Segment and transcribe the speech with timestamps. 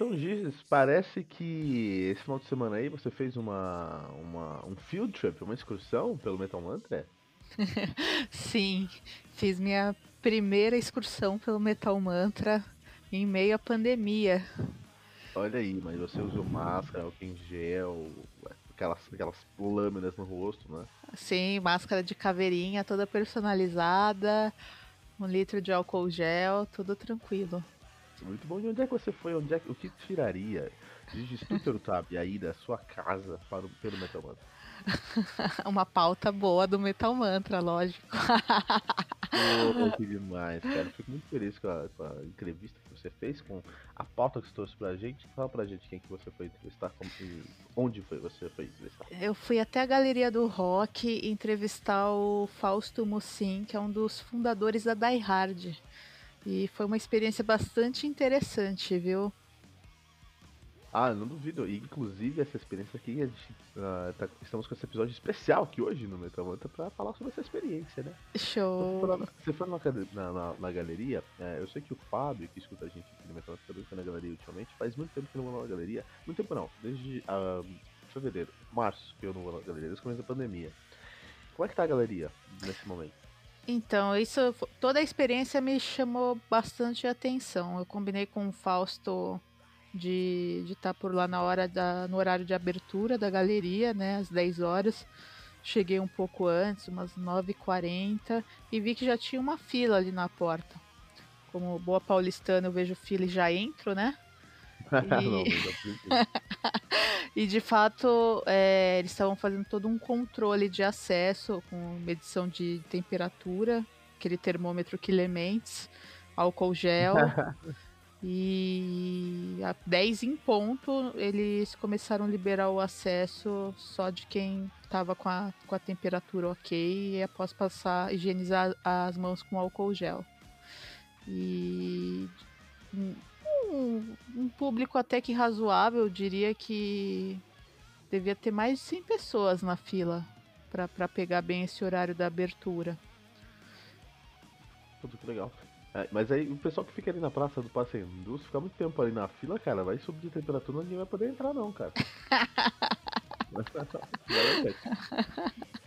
[0.00, 5.12] Então, Giz, parece que esse final de semana aí você fez uma, uma um field
[5.12, 7.04] trip, uma excursão pelo Metal Mantra?
[8.32, 8.88] Sim,
[9.34, 12.64] fiz minha primeira excursão pelo Metal Mantra
[13.12, 14.42] em meio à pandemia.
[15.34, 18.10] Olha aí, mas você usou máscara, álcool em gel,
[18.70, 20.86] aquelas, aquelas lâminas no rosto, né?
[21.12, 24.50] Sim, máscara de caveirinha toda personalizada,
[25.20, 27.62] um litro de álcool gel, tudo tranquilo.
[28.24, 28.60] Muito bom.
[28.60, 29.34] E onde é que você foi?
[29.34, 30.70] Onde é que, o que tiraria
[31.12, 34.50] de Stuttgart aí da sua casa para o, pelo Metal Mantra?
[35.66, 38.06] Uma pauta boa do Metal Mantra, lógico.
[39.32, 40.86] oh, que demais, cara.
[40.90, 43.62] Fico muito feliz com a, com a, entrevista que você fez, com
[43.94, 45.26] a pauta que você trouxe pra gente.
[45.34, 47.42] Fala pra gente quem que você foi entrevistar, que,
[47.76, 49.06] onde foi você foi entrevistar.
[49.20, 54.20] Eu fui até a Galeria do Rock entrevistar o Fausto Mussin, que é um dos
[54.20, 55.76] fundadores da Die Hard.
[56.46, 59.32] E foi uma experiência bastante interessante, viu?
[60.92, 61.68] Ah, não duvido.
[61.68, 65.80] E, inclusive, essa experiência aqui, a gente, uh, tá, estamos com esse episódio especial aqui
[65.80, 68.12] hoje no Metamanta para falar sobre essa experiência, né?
[68.36, 69.00] Show!
[69.38, 69.78] Você foi na,
[70.12, 73.28] na, na, na galeria, é, eu sei que o Fábio, que escuta a gente aqui
[73.28, 76.04] no Metamanta, também foi na galeria ultimamente, faz muito tempo que não vou na galeria.
[76.26, 77.64] Muito tempo não, desde uh,
[78.12, 80.72] fevereiro, março que eu não vou na galeria, desde o começo da pandemia.
[81.54, 82.32] Como é que tá a galeria
[82.62, 83.19] nesse momento?
[83.66, 87.78] Então, isso, toda a experiência me chamou bastante atenção.
[87.78, 89.40] Eu combinei com o Fausto
[89.94, 94.16] de estar tá por lá na hora da, no horário de abertura da galeria, né,
[94.16, 95.06] às 10 horas.
[95.62, 100.28] Cheguei um pouco antes, umas 9h40, e vi que já tinha uma fila ali na
[100.28, 100.80] porta.
[101.52, 104.16] Como boa paulistana, eu vejo fila e já entro, né?
[104.90, 105.50] E,
[107.34, 112.82] e de fato, é, eles estavam fazendo todo um controle de acesso com medição de
[112.90, 113.84] temperatura,
[114.16, 115.88] aquele termômetro Kilements,
[116.36, 117.14] álcool gel.
[118.22, 125.14] e a 10 em ponto, eles começaram a liberar o acesso só de quem estava
[125.14, 130.24] com a, com a temperatura ok e após passar, higienizar as mãos com álcool gel.
[131.28, 132.28] E
[133.70, 137.38] um, um público até que razoável, eu diria que
[138.10, 140.24] devia ter mais de 100 pessoas na fila
[140.70, 142.98] para pegar bem esse horário da abertura.
[145.00, 145.50] Tudo que legal.
[145.92, 148.74] É, mas aí o pessoal que fica ali na praça do Passeio Indústria, fica muito
[148.74, 151.92] tempo ali na fila, cara, vai subir de temperatura, ninguém vai poder entrar não, cara.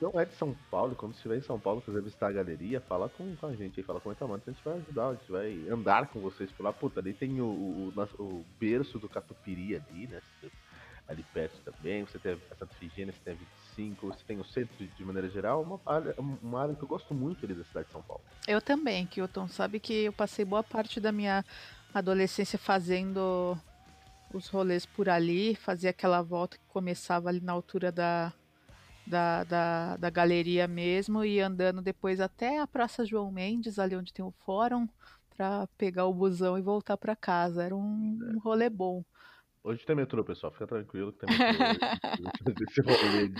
[0.00, 3.08] não é de São Paulo, quando estiver em São Paulo, quiser visitar a galeria, fala
[3.08, 5.30] com, com a gente aí, fala com o Etamante, a gente vai ajudar, a gente
[5.30, 6.72] vai andar com vocês por lá.
[6.72, 10.20] Puta, ali tem o, o, o, o berço do Catupiry ali, né?
[11.08, 14.44] Ali perto também, você tem a Santa Figênia, você tem a 25, você tem o
[14.44, 17.86] centro de maneira geral, uma área, uma área que eu gosto muito ali da cidade
[17.86, 18.22] de São Paulo.
[18.46, 21.42] Eu também, Kilton, sabe que eu passei boa parte da minha
[21.94, 23.58] adolescência fazendo
[24.34, 28.30] os rolês por ali, fazia aquela volta que começava ali na altura da,
[29.08, 34.12] da, da, da galeria mesmo e andando depois até a Praça João Mendes, ali onde
[34.12, 34.88] tem o fórum,
[35.36, 37.62] para pegar o busão e voltar para casa.
[37.62, 39.04] Era um, um rolê bom.
[39.62, 40.52] Hoje tem metrô, pessoal.
[40.52, 42.54] Fica tranquilo que tem metrô.
[42.68, 43.30] esse rolê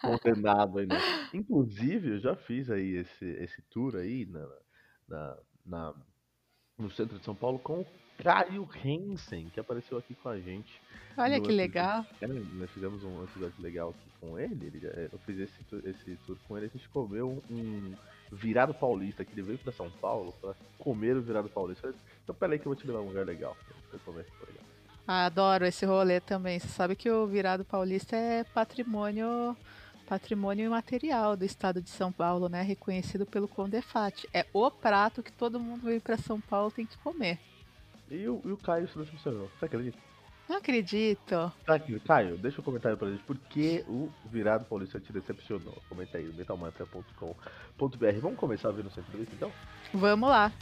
[0.00, 0.98] condenado aí, né?
[1.32, 4.48] Inclusive, eu já fiz aí esse, esse tour aí na,
[5.08, 5.94] na, na,
[6.78, 7.86] no centro de São Paulo com o
[8.18, 10.80] Caio Hansen, que apareceu aqui com a gente.
[11.16, 12.04] Olha que legal.
[12.20, 14.66] É, nós fizemos um episódio legal aqui com ele.
[14.66, 16.66] ele eu fiz esse, esse tour com ele.
[16.66, 17.94] A gente comeu um
[18.30, 21.94] virado paulista, que ele veio pra São Paulo pra comer o virado paulista.
[22.22, 23.56] Então, peraí que eu vou te levar um lugar legal.
[23.90, 24.64] Pra comer, legal.
[25.06, 26.58] Ah, adoro esse rolê também.
[26.58, 29.56] Você sabe que o virado paulista é patrimônio
[30.06, 32.60] patrimônio imaterial do estado de São Paulo, né?
[32.60, 34.28] Reconhecido pelo Condefat.
[34.32, 37.38] É o prato que todo mundo veio para São Paulo tem que comer.
[38.10, 39.50] E o, e o Caio se decepcionou.
[39.58, 39.98] Você acredita?
[40.48, 41.52] Não acredito.
[41.64, 43.22] Tá aqui, Caio, deixa um comentário pra gente.
[43.22, 45.82] Por que o virado paulista te decepcionou?
[45.88, 48.20] Comenta aí, metalmantra.com.br.
[48.20, 49.52] Vamos começar a ver no centro entrevista então?
[49.94, 50.52] Vamos lá.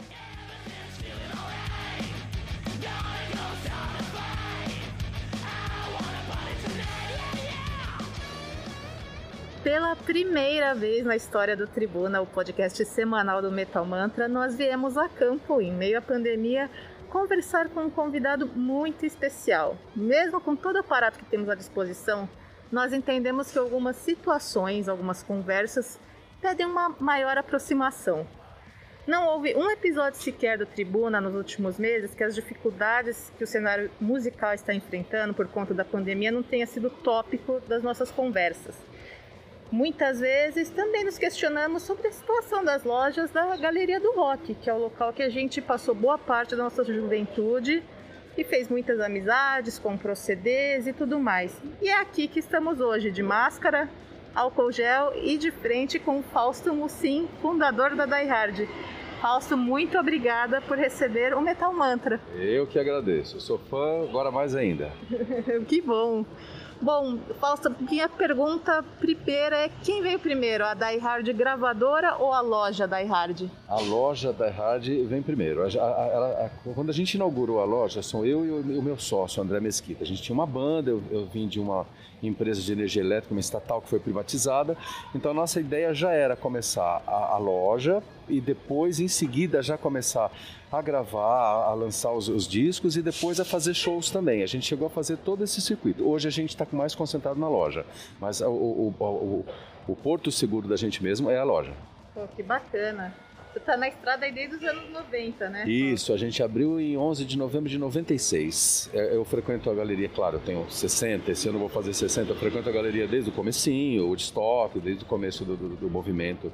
[9.63, 14.97] Pela primeira vez na história do Tribuna, o podcast semanal do Metal Mantra, nós viemos
[14.97, 16.67] a campo, em meio à pandemia,
[17.11, 19.77] conversar com um convidado muito especial.
[19.93, 22.27] Mesmo com todo o aparato que temos à disposição,
[22.71, 25.99] nós entendemos que algumas situações, algumas conversas
[26.41, 28.25] pedem uma maior aproximação.
[29.05, 33.47] Não houve um episódio sequer do Tribuna nos últimos meses que as dificuldades que o
[33.47, 38.75] cenário musical está enfrentando por conta da pandemia não tenha sido tópico das nossas conversas.
[39.71, 44.69] Muitas vezes também nos questionamos sobre a situação das lojas da Galeria do Rock, que
[44.69, 47.81] é o local que a gente passou boa parte da nossa juventude
[48.37, 51.57] e fez muitas amizades, comprou CDs e tudo mais.
[51.81, 53.89] E é aqui que estamos hoje, de máscara,
[54.35, 58.67] álcool gel e de frente com o Fausto Mussim, fundador da Die Hard.
[59.21, 62.19] Fausto, muito obrigada por receber o Metal Mantra.
[62.35, 63.39] Eu que agradeço.
[63.39, 64.91] sou fã, agora mais ainda.
[65.65, 66.25] que bom.
[66.81, 72.41] Bom, Fausto, minha pergunta primeira é quem veio primeiro, a Die Hard gravadora ou a
[72.41, 73.51] loja Die Hard?
[73.67, 75.61] A loja Die Hard vem primeiro.
[75.61, 79.43] A, a, a, quando a gente inaugurou a loja, são eu e o meu sócio,
[79.43, 80.03] André Mesquita.
[80.03, 81.85] A gente tinha uma banda, eu, eu vim de uma
[82.23, 84.75] empresa de energia elétrica, uma estatal que foi privatizada.
[85.13, 89.77] Então a nossa ideia já era começar a, a loja e depois, em seguida, já
[89.77, 90.31] começar
[90.71, 94.41] a gravar, a lançar os, os, discos e depois a fazer shows também.
[94.41, 96.07] A gente chegou a fazer todo esse circuito.
[96.07, 97.85] Hoje a gente está mais concentrado na loja,
[98.19, 99.45] mas o, o, o,
[99.87, 101.73] o porto seguro da gente mesmo é a loja.
[102.13, 103.13] Pô, que bacana.
[103.51, 105.67] Você está na estrada aí desde os anos 90, né?
[105.67, 108.89] Isso, a gente abriu em 11 de novembro de 96.
[108.93, 112.31] É, eu frequento a galeria, claro, eu tenho 60, esse ano eu vou fazer 60.
[112.31, 115.89] Eu frequento a galeria desde o comecinho, o estoque, desde o começo do, do, do
[115.89, 116.49] movimento.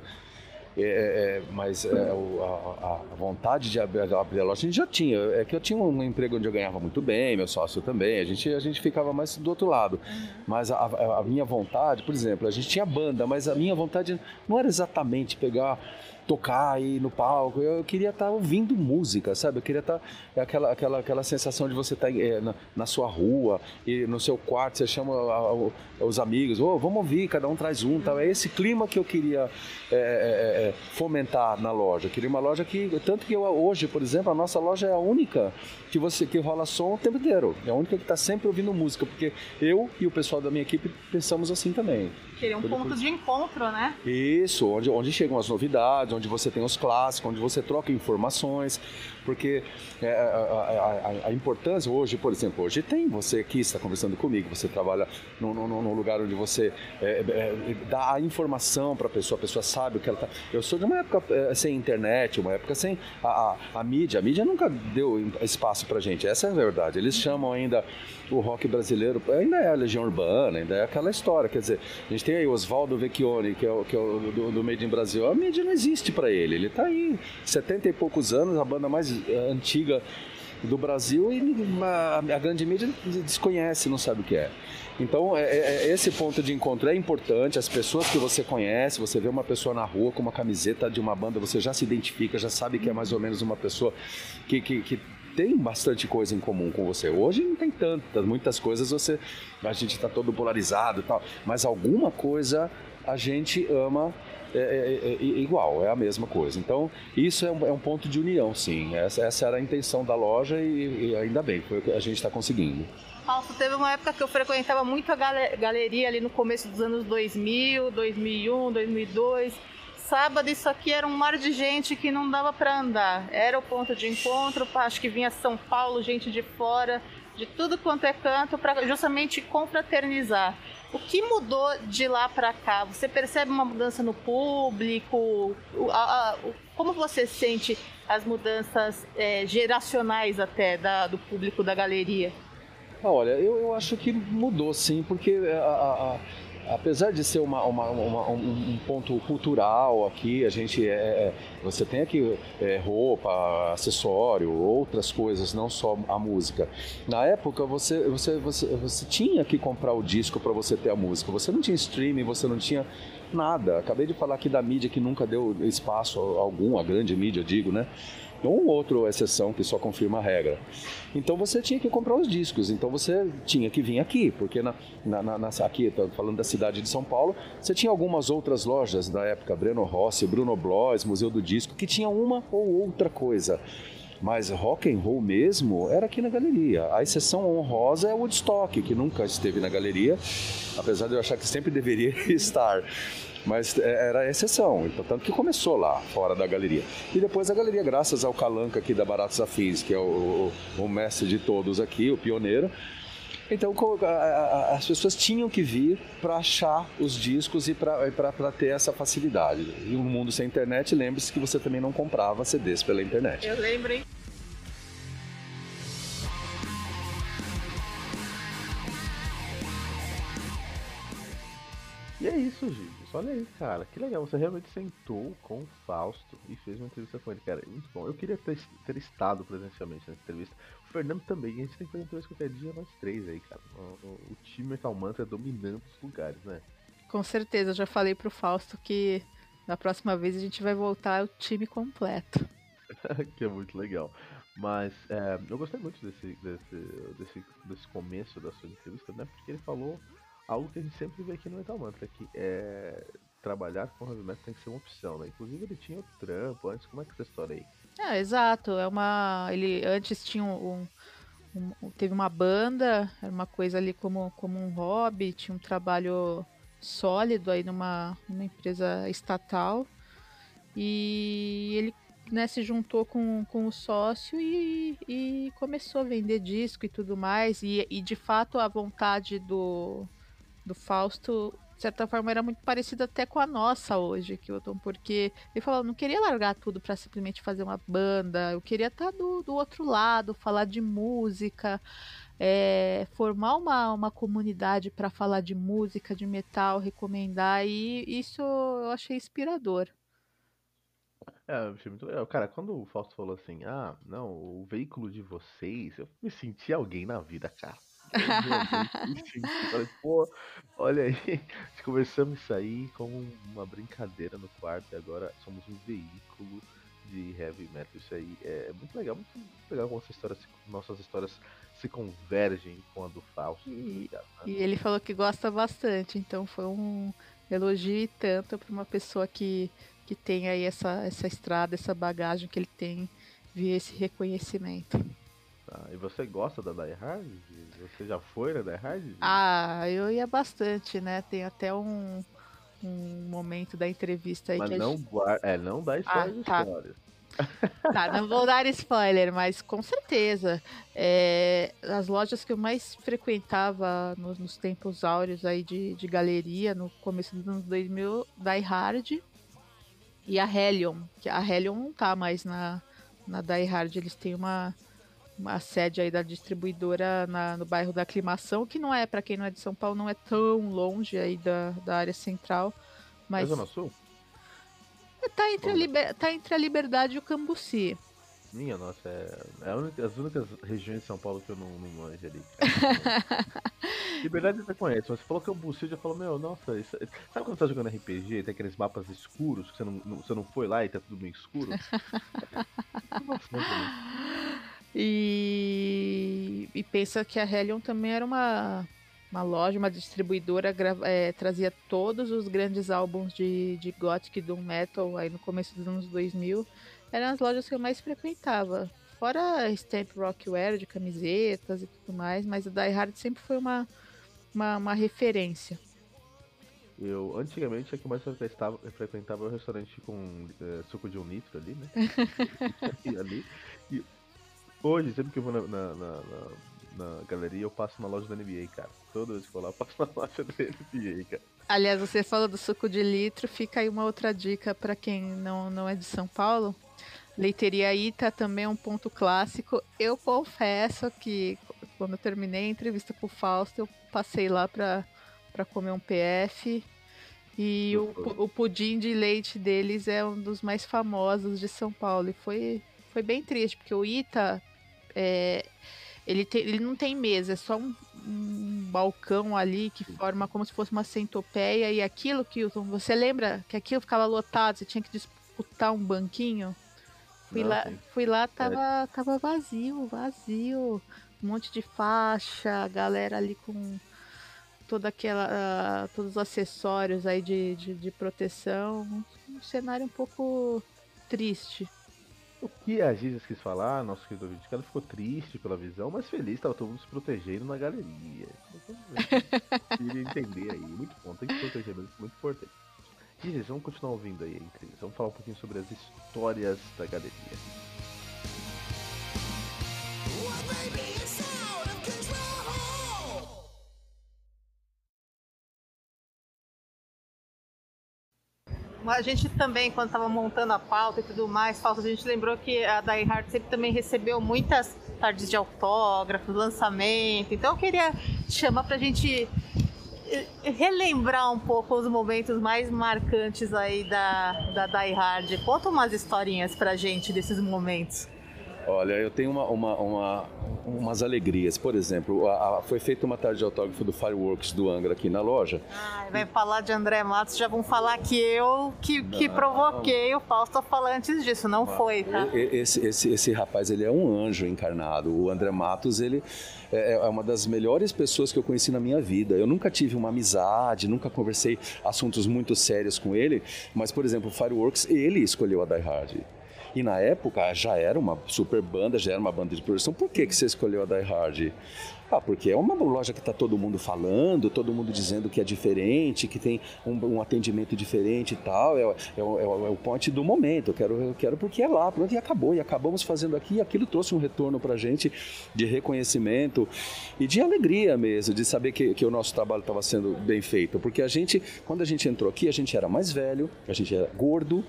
[0.77, 4.75] É, é, é mas é, a, a, vontade de abrir, abrir, a loja a gente
[4.75, 5.18] já tinha.
[5.33, 8.19] É que eu tinha um emprego onde eu ganhava muito bem, meu sócio também.
[8.19, 10.00] A gente, a gente ficava mais do outro lado.
[10.06, 10.27] Uhum.
[10.47, 14.19] Mas a, a, minha vontade, por exemplo, a gente tinha banda, mas a minha vontade
[14.47, 15.79] não era exatamente pegar
[16.27, 17.62] tocar aí no palco.
[17.62, 19.59] Eu queria estar tá ouvindo música, sabe?
[19.59, 22.85] Eu queria estar tá, aquela aquela aquela sensação de você estar tá, é, na, na,
[22.85, 25.38] sua rua e no seu quarto você chama a,
[26.01, 28.19] a, os amigos, oh, vamos ouvir, cada um traz um, tal.
[28.19, 29.50] É esse clima que eu queria
[29.91, 32.07] é, é, é, é fomentar na loja.
[32.07, 34.91] Eu queria uma loja que tanto que eu, hoje, por exemplo, a nossa loja é
[34.91, 35.53] a única
[35.89, 37.56] que você que rola som o tempo inteiro.
[37.65, 39.31] É a única que está sempre ouvindo música, porque
[39.62, 42.12] eu e o pessoal da minha equipe pensamos assim também.
[42.39, 43.95] Queria um ponto de encontro, né?
[44.06, 48.80] Isso, onde, onde chegam as novidades, onde você tem os clássicos, onde você troca informações,
[49.27, 49.62] porque
[50.01, 54.47] é, a, a, a, importância hoje, por exemplo, hoje tem você aqui está conversando comigo,
[54.56, 55.06] você trabalha
[55.38, 56.71] num, lugar onde você
[57.01, 60.29] é, é, dá a informação para a pessoa, a pessoa sabe o que ela está.
[60.53, 64.24] Eu sou de uma época é, sem internet, uma época sem a, a, mídia, a
[64.24, 66.97] mídia nunca deu espaço para gente, essa é a verdade.
[66.97, 67.83] Eles chamam ainda
[68.31, 72.12] o rock brasileiro, ainda é a Legião Urbana, ainda é aquela história, quer dizer, a
[72.12, 74.89] gente tem aí Oswaldo Vecchione, que é o, que é o do, do Made in
[74.89, 78.65] Brasil, a mídia não existe para ele, ele está aí, 70 e poucos anos, a
[78.65, 80.02] banda mais eh, antiga
[80.64, 81.44] do Brasil e
[81.84, 84.50] a, grande mídia desconhece, não sabe o que é.
[85.00, 87.60] Então, é, é, é, esse ponto de encontro é importante.
[87.60, 91.00] As pessoas que você conhece, você vê uma pessoa na rua com uma camiseta de
[91.00, 93.94] uma banda, você já se identifica, já sabe que é mais ou menos uma pessoa
[94.48, 95.00] que, que, que
[95.36, 97.10] tem bastante coisa em comum com você.
[97.10, 99.19] Hoje não tem tantas, muitas coisas você,
[99.64, 102.72] a gente está todo polarizado e tal, mas alguma coisa
[103.06, 104.12] a gente ama
[104.53, 106.59] é, é, é, é, igual, é a mesma coisa.
[106.59, 108.95] Então, isso é um, é um ponto de união, sim.
[108.95, 111.99] Essa, essa, era a intenção da loja e, e ainda bem, foi o que a
[111.99, 112.85] gente está conseguindo.
[113.25, 117.04] Falso, teve uma época que eu frequentava muito a galeria ali no começo dos anos
[117.06, 119.54] 2000, 2001, 2002
[120.07, 123.27] sábado isso aqui era um mar de gente que não dava para andar.
[123.30, 127.01] Era o ponto de encontro, acho que vinha São Paulo, gente de fora,
[127.35, 130.57] de tudo quanto é canto, para justamente confraternizar.
[130.94, 132.85] O que mudou de lá para cá?
[132.85, 135.56] Você percebe uma mudança no público?
[135.91, 136.37] A, a,
[136.75, 137.77] como você sente
[138.07, 142.31] as mudanças é, geracionais até da, do público da galeria?
[143.03, 146.17] Olha, eu, eu acho que mudou sim, porque a,
[146.69, 151.33] apesar de ser uma, uma, uma, um ponto cultural aqui, a gente é, é,
[151.64, 156.68] você tem aqui é, roupa, acessório, outras coisas, não só a música.
[157.07, 160.95] Na época você, você, você, você tinha que comprar o disco para você ter a
[160.95, 161.31] música.
[161.31, 162.86] Você não tinha streaming, você não tinha
[163.33, 163.80] nada.
[163.80, 167.71] Acabei de falar aqui da mídia que nunca deu espaço algum, a grande mídia, digo,
[167.71, 167.88] né?
[168.44, 170.59] Um outro exceção que só confirma a regra.
[171.15, 174.75] Então você tinha que comprar os discos, então você tinha que vir aqui, porque na,
[175.06, 179.23] na, na aqui, falando da cidade de São Paulo, você tinha algumas outras lojas da
[179.23, 183.59] época, Breno Rossi, Bruno Blois, Museu do Disco, que tinha uma ou outra coisa.
[184.21, 186.94] Mas rock and roll mesmo era aqui na galeria.
[186.94, 190.17] A exceção honrosa é o Woodstock, que nunca esteve na galeria,
[190.77, 192.83] apesar de eu achar que sempre deveria estar.
[193.47, 196.83] Mas é, era exceção, então, tanto que começou lá, fora da galeria.
[197.16, 200.83] E depois a galeria, graças ao Calanca aqui da Baratos Afins, que é o, o,
[200.83, 202.69] o mestre de todos aqui, o pioneiro,
[203.49, 203.73] então
[204.75, 209.61] as pessoas tinham que vir para achar os discos e para ter essa facilidade.
[209.61, 213.47] E no mundo sem internet, lembre-se que você também não comprava CDs pela internet.
[213.47, 214.04] Eu lembro, hein?
[222.19, 222.96] E é isso, Gil.
[223.18, 224.24] Olha aí, cara, que legal.
[224.28, 227.64] Você realmente sentou com o Fausto e fez uma entrevista com ele, cara.
[227.66, 228.06] Muito bom.
[228.06, 230.56] Eu queria ter, ter estado presencialmente nessa entrevista.
[230.88, 231.52] O Fernando também.
[231.54, 233.59] A gente tem que fazer entrevista qualquer dia, nós três aí, cara.
[233.76, 236.62] O, o, time Metal Mantra dominando os lugares, né?
[237.09, 237.71] Com certeza.
[237.71, 239.24] Eu já falei pro Fausto que
[239.68, 242.47] na próxima vez a gente vai voltar o time completo.
[243.36, 244.14] que é muito legal.
[244.56, 246.76] Mas é, eu gostei muito desse, desse,
[247.18, 249.26] desse, desse começo da sua entrevista, né?
[249.26, 250.00] Porque ele falou
[250.47, 253.06] algo que a gente sempre vê aqui no Metal Mantra, que é
[253.42, 255.27] trabalhar com heavy metal tem que ser uma opção, né?
[255.27, 257.66] Inclusive ele tinha o trampo antes, como é que é essa história aí?
[257.99, 260.87] É, exato, é uma, ele antes tinha um,
[261.56, 266.45] um, teve uma banda, era uma coisa ali como, como um hobby, tinha um trabalho
[266.80, 269.85] sólido aí numa, numa empresa estatal
[270.75, 271.95] e ele
[272.31, 277.18] né, se juntou com, com o sócio e, e começou a vender disco e tudo
[277.18, 280.07] mais e, e de fato a vontade do,
[280.68, 285.31] do Fausto, de certa forma, era muito parecida até com a nossa hoje, Kilton, porque
[285.54, 289.18] ele falou, não queria largar tudo para simplesmente fazer uma banda, eu queria estar tá
[289.18, 291.80] do, do outro lado, falar de música,
[292.40, 298.90] é, formar uma, uma comunidade para falar de música, de metal, recomendar, e isso eu
[298.90, 299.88] achei inspirador.
[301.47, 302.26] É, achei muito legal.
[302.28, 306.74] Cara, quando o Fausto falou assim, ah, não, o veículo de vocês, eu me senti
[306.74, 307.78] alguém na vida, cara.
[309.71, 310.28] Falei, pô,
[310.78, 311.14] olha aí,
[311.83, 313.19] começamos isso aí como
[313.52, 316.61] uma brincadeira no quarto e agora somos um veículo
[317.11, 317.95] de heavy metal.
[317.95, 320.37] Isso aí é muito legal, muito legal como essa história,
[320.68, 321.40] nossas histórias
[321.73, 323.69] se convergem com a do Fausto.
[323.69, 324.19] E, né?
[324.45, 327.14] e ele falou que gosta bastante, então foi um
[327.49, 329.69] elogio tanto para uma pessoa que,
[330.06, 333.09] que tem aí essa, essa estrada, essa bagagem que ele tem,
[333.54, 334.97] ver esse reconhecimento.
[335.68, 335.81] Tá.
[335.92, 337.28] E você gosta da Die Hard?
[337.81, 339.04] Você já foi na Die Hard?
[339.19, 341.21] Ah, eu ia bastante, né?
[341.21, 342.24] Tem até um,
[342.81, 345.09] um momento da entrevista aí mas que não gente...
[345.09, 346.62] guarda, É, não dá spoiler ah, tá.
[346.62, 346.95] histórias.
[347.94, 350.62] Tá, não vou dar spoiler, mas com certeza.
[350.95, 356.74] É, as lojas que eu mais frequentava nos, nos tempos áureos aí de, de galeria,
[356.74, 359.12] no começo dos anos 2000, Die Hard
[360.26, 361.02] e a Hellion.
[361.19, 362.81] Que a Hellion não tá mais na,
[363.28, 364.74] na Die Hard, eles têm uma,
[365.45, 369.37] a sede aí da distribuidora na, no bairro da Aclimação, que não é, para quem
[369.37, 372.73] não é de São Paulo, não é tão longe aí da, da área central.
[373.29, 373.44] Mas...
[373.44, 373.91] É Zona Sul?
[375.21, 377.97] É, tá entre, a liber, tá entre a Liberdade e o Cambuci.
[378.53, 381.89] Minha nossa, é, é única, as únicas regiões de São Paulo que eu não, não
[381.89, 382.41] manjo ali.
[384.23, 386.79] Liberdade você conhece, mas você falou que é o Buci, eu já falou, meu, nossa,
[386.79, 386.97] isso,
[387.31, 390.33] sabe quando você tá jogando RPG tem aqueles mapas escuros que você não, não, você
[390.33, 391.69] não foi lá e tá tudo meio escuro?
[393.25, 393.47] nossa,
[394.99, 398.83] e, e pensa que a Hellion também era uma,
[399.31, 405.16] uma loja, uma distribuidora, é, trazia todos os grandes álbuns de, de Gothic Doom Metal
[405.16, 406.66] aí no começo dos anos 2000.
[407.11, 408.89] Eram as lojas que eu mais frequentava.
[409.19, 413.87] Fora Stamp Rockware, de camisetas e tudo mais, mas a Die Hard sempre foi uma,
[414.54, 415.77] uma, uma referência.
[416.99, 421.59] Eu, antigamente, a que mais frequentava, frequentava o restaurante com é, suco de um litro
[421.59, 421.87] ali, né?
[423.19, 423.45] ali.
[423.92, 424.04] E
[424.87, 426.21] Hoje, sempre que eu vou na, na, na,
[426.97, 428.89] na, galeria, eu passo na loja da NBA, cara.
[429.11, 431.41] Toda vez que eu vou lá, eu passo na loja da NBA, cara.
[431.67, 435.69] Aliás, você fala do suco de litro, fica aí uma outra dica para quem não,
[435.69, 436.73] não é de São Paulo.
[437.37, 439.83] Leiteria Ita também é um ponto clássico.
[439.99, 441.59] Eu confesso que
[441.97, 446.81] quando eu terminei a entrevista com o Fausto, eu passei lá para comer um PF.
[447.57, 452.29] E o, o pudim de leite deles é um dos mais famosos de São Paulo.
[452.29, 454.63] E foi, foi bem triste, porque o Ita
[455.19, 455.66] é,
[456.28, 460.64] ele, te, ele não tem mesa, é só um, um, balcão ali que forma como
[460.64, 465.02] se fosse uma centopeia e aquilo que você lembra que aquilo ficava lotado, você tinha
[465.02, 466.76] que disputar um banquinho.
[467.50, 469.07] Fui não, lá, fui lá, tava, é.
[469.07, 471.02] tava vazio, vazio,
[471.42, 473.97] um monte de faixa, galera ali com
[474.88, 480.83] toda aquela, uh, todos os acessórios aí de, de, de proteção, um cenário um pouco
[481.28, 481.90] triste.
[482.59, 486.28] O que a Giz quis falar, nosso querido ouvinte, ela ficou triste pela visão, mas
[486.28, 488.47] feliz, tava todo mundo se protegendo na galeria.
[489.95, 492.71] Queria entender aí, muito bom, tem que proteger mesmo, muito importante.
[493.44, 497.31] Dizes, vamos continuar ouvindo aí entre Vamos falar um pouquinho sobre as histórias da galeria.
[509.09, 512.84] A gente também, quando estava montando a pauta e tudo mais, a gente lembrou que
[512.84, 517.54] a Die Hard sempre também recebeu muitas tardes de autógrafos, lançamento.
[517.54, 518.12] Então eu queria
[518.49, 519.47] chamar para a gente
[520.63, 525.63] relembrar um pouco os momentos mais marcantes aí da, da Die Hard.
[525.63, 528.28] Conta umas historinhas pra gente desses momentos.
[528.88, 530.45] Olha, eu tenho uma, uma, uma
[530.88, 531.77] umas alegrias.
[531.77, 535.29] Por exemplo, a, a, foi feita uma tarde de autógrafo do Fireworks do Angra aqui
[535.29, 535.82] na loja.
[535.91, 540.39] Ah, vai falar de André Matos, já vão falar que eu que, que provoquei o
[540.39, 542.47] Fausto a falar antes disso, não foi, tá?
[542.53, 545.29] Esse, esse, esse rapaz, ele é um anjo encarnado.
[545.29, 546.41] O André Matos, ele
[546.91, 549.56] é, é uma das melhores pessoas que eu conheci na minha vida.
[549.56, 553.62] Eu nunca tive uma amizade, nunca conversei assuntos muito sérios com ele,
[553.93, 556.38] mas, por exemplo, o Fireworks, ele escolheu a Die Hard.
[556.97, 560.12] E na época já era uma super banda, já era uma banda de produção.
[560.12, 561.71] Por que, que você escolheu a Die Hard?
[562.30, 565.63] Ah, porque é uma loja que está todo mundo falando, todo mundo dizendo que é
[565.63, 568.97] diferente, que tem um, um atendimento diferente e tal.
[568.97, 570.89] É, é, é, é, o ponto do momento.
[570.89, 572.73] Eu quero, eu quero porque é lá, pronto, e acabou.
[572.73, 575.32] E acabamos fazendo aqui e aquilo trouxe um retorno para a gente
[575.75, 576.88] de reconhecimento
[577.39, 580.97] e de alegria mesmo, de saber que, que o nosso trabalho estava sendo bem feito.
[580.97, 584.15] Porque a gente, quando a gente entrou aqui, a gente era mais velho, a gente
[584.15, 584.84] era gordo,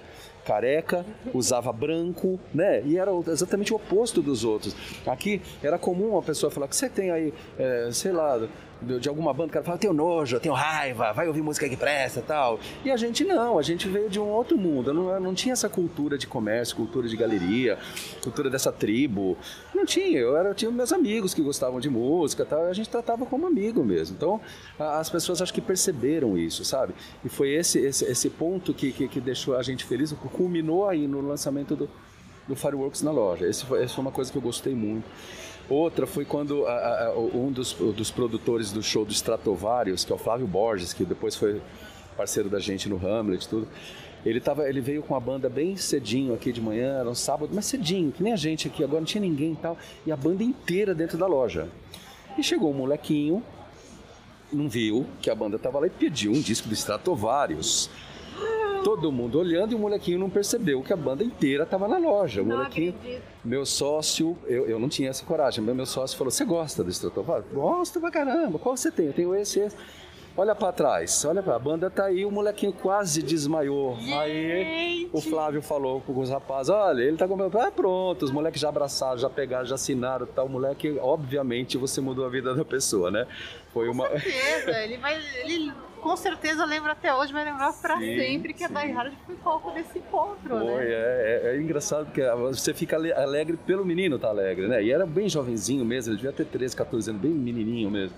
[0.48, 2.82] careca, usava branco, né?
[2.86, 4.74] E era exatamente o oposto dos outros.
[5.06, 8.48] Aqui era comum uma pessoa falar que você tem aí, é, sei lá,
[8.80, 12.22] de, alguma banda, o cara fala, tenho nojo, tenho raiva, vai ouvir música que presta
[12.22, 12.60] tal.
[12.84, 15.68] E a gente não, a gente veio de um outro mundo, não, não tinha essa
[15.68, 17.78] cultura de comércio, cultura de galeria,
[18.22, 19.36] cultura dessa tribo.
[19.74, 22.88] Não tinha, eu, era, eu tinha meus amigos que gostavam de música tal, a gente
[22.88, 24.16] tratava como amigo mesmo.
[24.16, 24.40] Então
[24.78, 26.94] a, as pessoas acho que perceberam isso, sabe?
[27.24, 31.06] E foi esse, esse, esse ponto que, que, que deixou a gente feliz, culminou aí
[31.06, 31.88] no lançamento do,
[32.46, 33.46] do Fireworks na loja.
[33.46, 35.04] Esse foi, essa foi uma coisa que eu gostei muito.
[35.68, 40.14] Outra foi quando a, a, um dos, dos produtores do show do Stratovarius, que é
[40.14, 41.60] o Flávio Borges, que depois foi
[42.16, 43.68] parceiro da gente no Hamlet e tudo,
[44.24, 47.50] ele, tava, ele veio com a banda bem cedinho aqui de manhã, era um sábado,
[47.54, 50.16] mas cedinho, que nem a gente aqui, agora não tinha ninguém e tal, e a
[50.16, 51.68] banda inteira dentro da loja.
[52.36, 53.42] E chegou um molequinho,
[54.52, 57.90] não viu que a banda estava lá e pediu um disco do Stratovarius.
[58.82, 62.42] Todo mundo olhando e o molequinho não percebeu que a banda inteira estava na loja.
[62.42, 63.22] O não molequinho, acredito.
[63.44, 66.90] meu sócio, eu, eu não tinha essa coragem, mas meu sócio falou: Você gosta do
[66.90, 67.52] Stratovarius?
[67.52, 68.58] Gosto pra caramba.
[68.58, 69.06] Qual você tem?
[69.06, 69.76] Eu tenho esse, esse.
[70.38, 73.96] Olha para trás, olha pra a banda tá aí, o molequinho quase desmaiou.
[73.96, 74.14] Gente.
[74.14, 78.60] Aí o Flávio falou com os rapazes: olha, ele tá com ah, pronto, os moleques
[78.60, 80.46] já abraçaram, já pegaram, já assinaram tal.
[80.46, 83.26] O moleque, obviamente, você mudou a vida da pessoa, né?
[83.72, 84.08] Foi com uma.
[84.10, 85.20] certeza, ele vai.
[85.42, 88.74] Ele com certeza lembra até hoje, vai lembrar para sempre que sim.
[88.74, 90.84] a Die Hard foi palco desse encontro, foi, né?
[90.84, 94.82] É, é, é, engraçado porque você fica alegre pelo menino tá alegre, né?
[94.82, 98.16] E era bem jovenzinho mesmo, ele devia ter 13, 14 anos, bem menininho mesmo.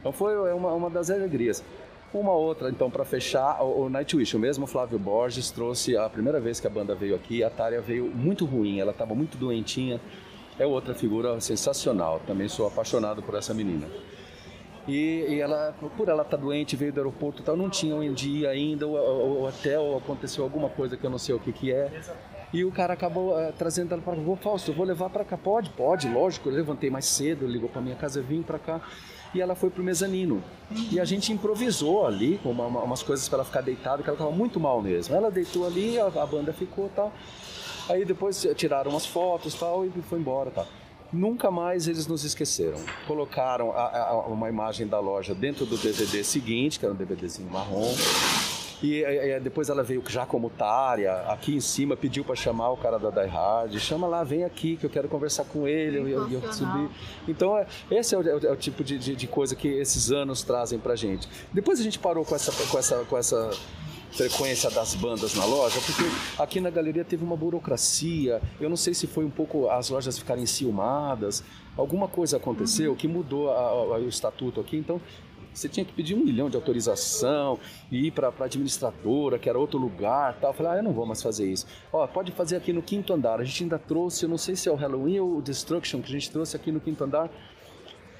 [0.00, 1.62] Então foi é uma, uma das alegrias.
[2.14, 6.40] Uma outra, então, para fechar, o, o Nightwish, o mesmo Flávio Borges trouxe a primeira
[6.40, 10.00] vez que a banda veio aqui, a Tária veio muito ruim, ela estava muito doentinha.
[10.58, 13.86] É outra figura sensacional, também sou apaixonado por essa menina.
[14.86, 17.94] E, e, ela, por ela estar tá doente, veio do aeroporto e tal, não tinha
[17.96, 21.40] um dia ainda, o, o, o, hotel aconteceu alguma coisa que eu não sei o
[21.40, 21.90] que que é.
[22.52, 25.36] E o cara acabou uh, trazendo ela para vou Fausto, eu vou levar para cá.
[25.36, 26.48] Pode, pode, lógico.
[26.48, 28.80] Eu levantei mais cedo, ligou para minha casa, vim para cá.
[29.34, 30.42] E ela foi pro mezanino.
[30.90, 34.08] E a gente improvisou ali, com uma, uma, umas coisas para ela ficar deitada, que
[34.08, 35.14] ela estava muito mal mesmo.
[35.14, 37.12] Ela deitou ali, a, a banda ficou tal.
[37.88, 40.66] Aí depois tiraram umas fotos tal e foi embora tal.
[41.16, 42.78] Nunca mais eles nos esqueceram.
[43.06, 47.50] Colocaram a, a, uma imagem da loja dentro do DVD seguinte, que era um DVDzinho
[47.50, 47.94] marrom.
[48.82, 52.76] E, e, depois ela veio já como Tária, aqui em cima, pediu para chamar o
[52.76, 53.78] cara da Die Hard.
[53.78, 55.98] Chama lá, vem aqui que eu quero conversar com ele.
[55.98, 56.88] Eu, eu, eu subi.
[57.26, 60.42] Então, é, esse é o, é o tipo de, de, de, coisa que esses anos
[60.42, 61.26] trazem pra gente.
[61.52, 63.50] Depois a gente parou com essa, com essa, com essa
[64.16, 66.02] frequência das bandas na loja, porque
[66.38, 68.40] aqui na galeria teve uma burocracia.
[68.58, 71.44] Eu não sei se foi um pouco as lojas ficarem ciumadas,
[71.76, 74.78] alguma coisa aconteceu que mudou a, a, o estatuto aqui.
[74.78, 75.00] Então
[75.52, 77.58] você tinha que pedir um milhão de autorização
[77.90, 80.50] e ir para a administradora, que era outro lugar tal.
[80.50, 81.66] Eu falei, ah, eu não vou mais fazer isso.
[81.92, 83.40] Ó, pode fazer aqui no quinto andar.
[83.40, 86.08] A gente ainda trouxe, eu não sei se é o Halloween ou o Destruction, que
[86.08, 87.30] a gente trouxe aqui no quinto andar.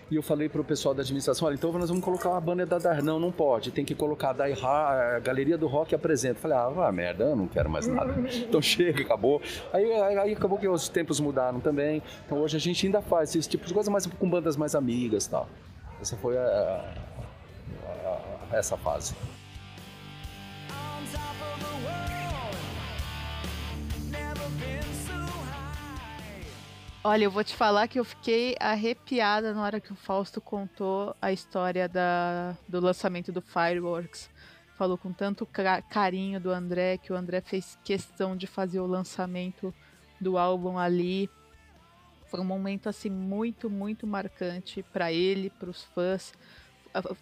[0.08, 2.66] E eu falei para o pessoal da administração, olha, então nós vamos colocar uma banner
[2.66, 3.02] da Dar.
[3.02, 3.72] Não, não pode.
[3.72, 6.38] Tem que colocar a, a Galeria do Rock apresenta.
[6.38, 8.14] Falei, ah, merda, eu não quero mais nada.
[8.38, 9.42] então chega, acabou.
[9.72, 12.00] Aí, aí, aí, acabou que os tempos mudaram também.
[12.24, 15.26] Então hoje a gente ainda faz esse tipo de coisa, mas com bandas mais amigas
[15.26, 15.48] tal.
[16.00, 16.84] Essa foi a, a,
[18.52, 19.16] a, essa fase.
[27.08, 31.14] Olha, eu vou te falar que eu fiquei arrepiada na hora que o Fausto contou
[31.22, 34.28] a história da, do lançamento do Fireworks.
[34.76, 35.46] Falou com tanto
[35.88, 39.72] carinho do André, que o André fez questão de fazer o lançamento
[40.20, 41.30] do álbum ali.
[42.26, 46.34] Foi um momento assim muito, muito marcante para ele, para os fãs.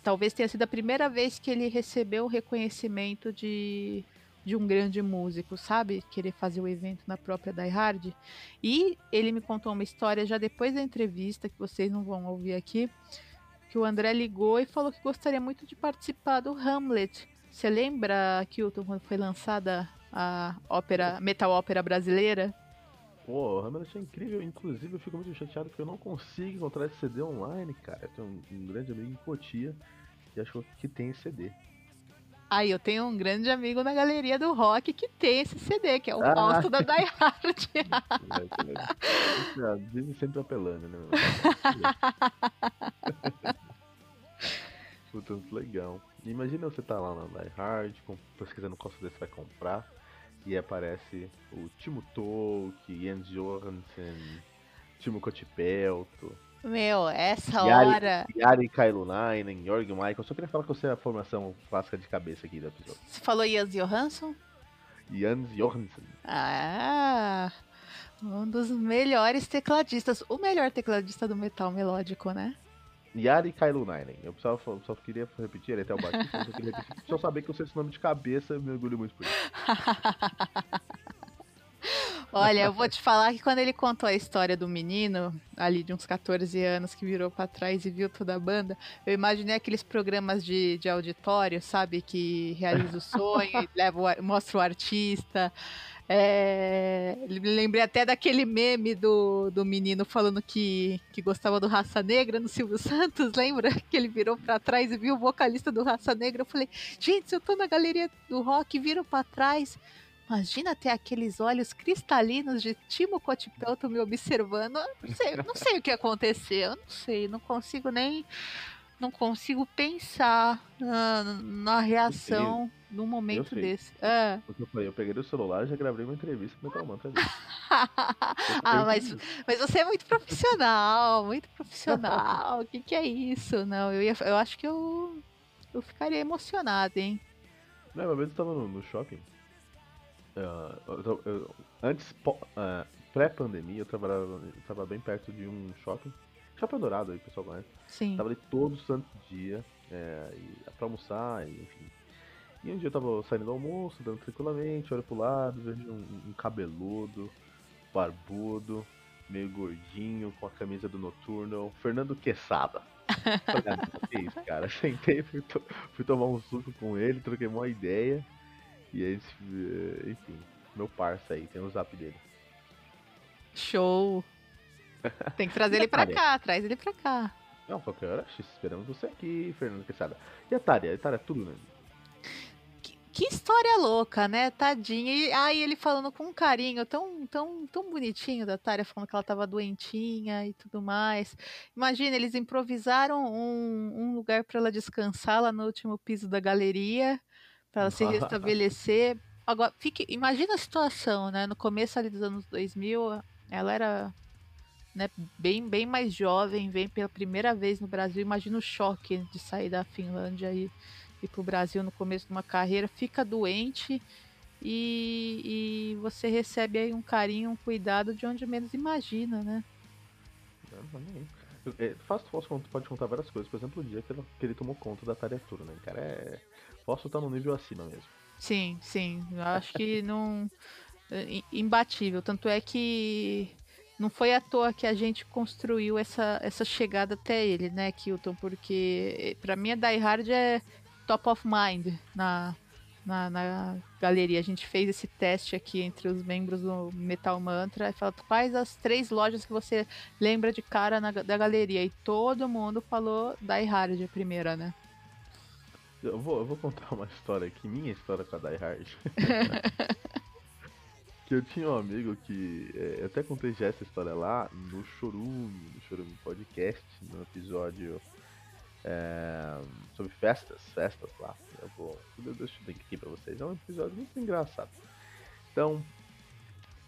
[0.03, 4.03] Talvez tenha sido a primeira vez que ele recebeu o reconhecimento de
[4.44, 6.02] de um grande músico, sabe?
[6.11, 8.12] Querer fazer o evento na própria Die Hard.
[8.62, 12.54] E ele me contou uma história já depois da entrevista, que vocês não vão ouvir
[12.54, 12.90] aqui,
[13.70, 17.28] que o André ligou e falou que gostaria muito de participar do Hamlet.
[17.50, 22.54] Você lembra, Kilton, quando foi lançada a ópera, metal ópera brasileira?
[23.24, 24.42] Pô, o Hamlet é incrível.
[24.42, 28.00] Inclusive, eu fico muito chateado porque eu não consigo encontrar esse CD online, cara.
[28.02, 29.74] Eu tenho um, grande amigo em Cotia
[30.37, 31.50] e acho que tem CD.
[32.54, 36.08] Aí eu tenho um grande amigo na galeria do rock que tem esse CD, que
[36.08, 36.34] é o ah.
[36.36, 37.58] Fausto da Die Hard.
[39.92, 40.98] Vive sempre apelando, né?
[45.10, 46.00] Puta, muito legal.
[46.24, 47.96] Imagina você tá lá na Die Hard,
[48.38, 49.92] pesquisando qual CD você vai comprar,
[50.46, 54.40] e aparece o Timo Tolk, Jens Johansen,
[55.00, 58.27] Timo Cotipelto, meu, essa Yari, hora.
[58.37, 60.24] Yari Kailunainen, Jorg Michael.
[60.24, 63.00] Só queria falar que você é a formação clássica de cabeça aqui do episódio.
[63.07, 64.35] Você falou Jans Johansson?
[65.11, 66.03] Jans Johansson.
[66.24, 67.53] Ah,
[68.22, 70.22] um dos melhores tecladistas.
[70.29, 72.57] O melhor tecladista do metal melódico, né?
[73.16, 74.18] Yari Kailunainen.
[74.22, 77.05] Eu só, só queria repetir, ele é até o Batista, só queria repetir.
[77.07, 79.50] Só saber que eu sei esse nome de cabeça, eu me orgulho muito por isso.
[82.37, 85.94] Olha, eu vou te falar que quando ele contou a história do menino, ali de
[85.94, 89.85] uns 14 anos, que virou para trás e viu toda a banda, eu imaginei aqueles
[89.85, 92.03] programas de, de auditório, sabe?
[92.03, 95.53] Que realiza o sonho, leva o, mostra o artista.
[96.09, 102.40] É, lembrei até daquele meme do, do menino falando que, que gostava do Raça Negra
[102.40, 103.70] no Silvio Santos, lembra?
[103.88, 106.42] Que ele virou para trás e viu o vocalista do Raça Negra.
[106.42, 106.68] Eu falei,
[106.99, 109.79] gente, se eu tô na galeria do rock, viro para trás.
[110.28, 114.78] Imagina ter aqueles olhos cristalinos de Timo Cotipelto me observando.
[115.02, 116.70] Não sei, não sei o que aconteceu.
[116.70, 118.24] Não sei, não consigo nem.
[118.98, 123.92] Não consigo pensar na, na reação num momento desse.
[124.00, 124.40] É.
[124.48, 126.70] O que eu falei, eu peguei o celular e já gravei uma entrevista com o
[126.70, 127.12] Metal Mantra.
[128.64, 129.14] ah, mas,
[129.46, 132.60] mas você é muito profissional, muito profissional.
[132.60, 133.66] O que, que é isso?
[133.66, 135.18] Não, eu, ia, eu acho que eu,
[135.74, 137.20] eu ficaria emocionado, hein?
[137.94, 139.20] Não, uma vez eu tava no, no shopping
[140.37, 146.12] eu, eu, antes, uh, pré-pandemia, eu trabalhava, eu trabalhava bem perto de um shopping.
[146.57, 147.68] Shopping Dourado aí, pessoal conhece.
[147.87, 148.16] Sim.
[148.16, 150.29] Tava ali todo santo dia, é,
[150.77, 151.90] pra almoçar, e, enfim.
[152.64, 156.23] E um dia eu tava saindo do almoço, dando tranquilamente, olho pro lado, vejo um,
[156.29, 157.31] um cabeludo,
[157.92, 158.87] barbudo,
[159.29, 162.83] meio gordinho, com a camisa do Noturno, Fernando Quesada.
[163.44, 164.68] Falei, ah, que isso, cara?
[164.70, 168.25] Sentei, fui, to fui tomar um suco com ele, troquei uma ideia.
[168.94, 170.38] E aí, eh, enfim,
[170.76, 172.14] meu parça aí, tem o zap dele.
[173.52, 174.22] Show!
[175.37, 177.35] Tem que trazer ele pra cá, traz ele pra cá.
[177.68, 180.16] Não, qualquer hora, esperamos você aqui, Fernando Quesada.
[180.50, 180.94] E a Tária?
[180.94, 181.54] A Tária é tudo, né?
[182.80, 184.50] Que, que história louca, né?
[184.50, 185.12] Tadinha.
[185.12, 189.22] E aí ele falando com carinho, tão, tão, tão bonitinho da Tária, falando que ela
[189.22, 191.37] tava doentinha e tudo mais.
[191.76, 197.20] Imagina, eles improvisaram um, um lugar para ela descansar lá no último piso da galeria
[197.74, 199.18] para ela se restabelecer.
[199.46, 201.46] Agora, fique, imagina a situação, né?
[201.46, 204.14] No começo ali dos anos 2000, ela era
[204.94, 208.22] né, bem, bem mais jovem, vem pela primeira vez no Brasil.
[208.22, 210.70] Imagina o choque de sair da Finlândia e
[211.20, 214.00] ir para o Brasil no começo de uma carreira, fica doente
[214.62, 219.64] e, e você recebe aí um carinho, um cuidado de onde menos imagina, né?
[221.78, 222.28] É, Fácil,
[222.70, 223.50] pode contar várias coisas.
[223.50, 225.76] Por exemplo, o dia que ele, que ele tomou conta da tarefa, né?
[225.82, 226.40] Cara, é
[226.85, 228.05] Posso estar no nível acima mesmo.
[228.38, 229.27] Sim, sim.
[229.33, 230.49] Eu acho que não.
[231.11, 232.23] É, imbatível.
[232.23, 233.51] Tanto é que
[233.99, 238.35] não foi à toa que a gente construiu essa, essa chegada até ele, né, Kilton?
[238.35, 240.61] Porque para mim a Die Hard é
[241.07, 242.57] top of mind na,
[243.05, 244.40] na, na, galeria.
[244.40, 248.55] A gente fez esse teste aqui entre os membros do Metal Mantra e falou quais
[248.55, 249.87] as três lojas que você
[250.20, 251.85] lembra de cara na, da galeria.
[251.85, 254.75] E todo mundo falou Die Hard a primeira, né?
[256.04, 258.86] Eu vou, eu vou contar uma história aqui, minha história com a Die Hard.
[261.26, 262.70] que eu tinha um amigo que.
[262.74, 268.00] É, eu até contei já essa história lá no Chorume, no Chorume Podcast, no episódio
[268.84, 269.60] é,
[269.94, 271.34] sobre festas, festas lá.
[271.60, 272.04] Eu vou.
[272.24, 273.40] Eu deixo o link aqui pra vocês.
[273.40, 274.70] É um episódio muito engraçado.
[275.52, 275.84] Então,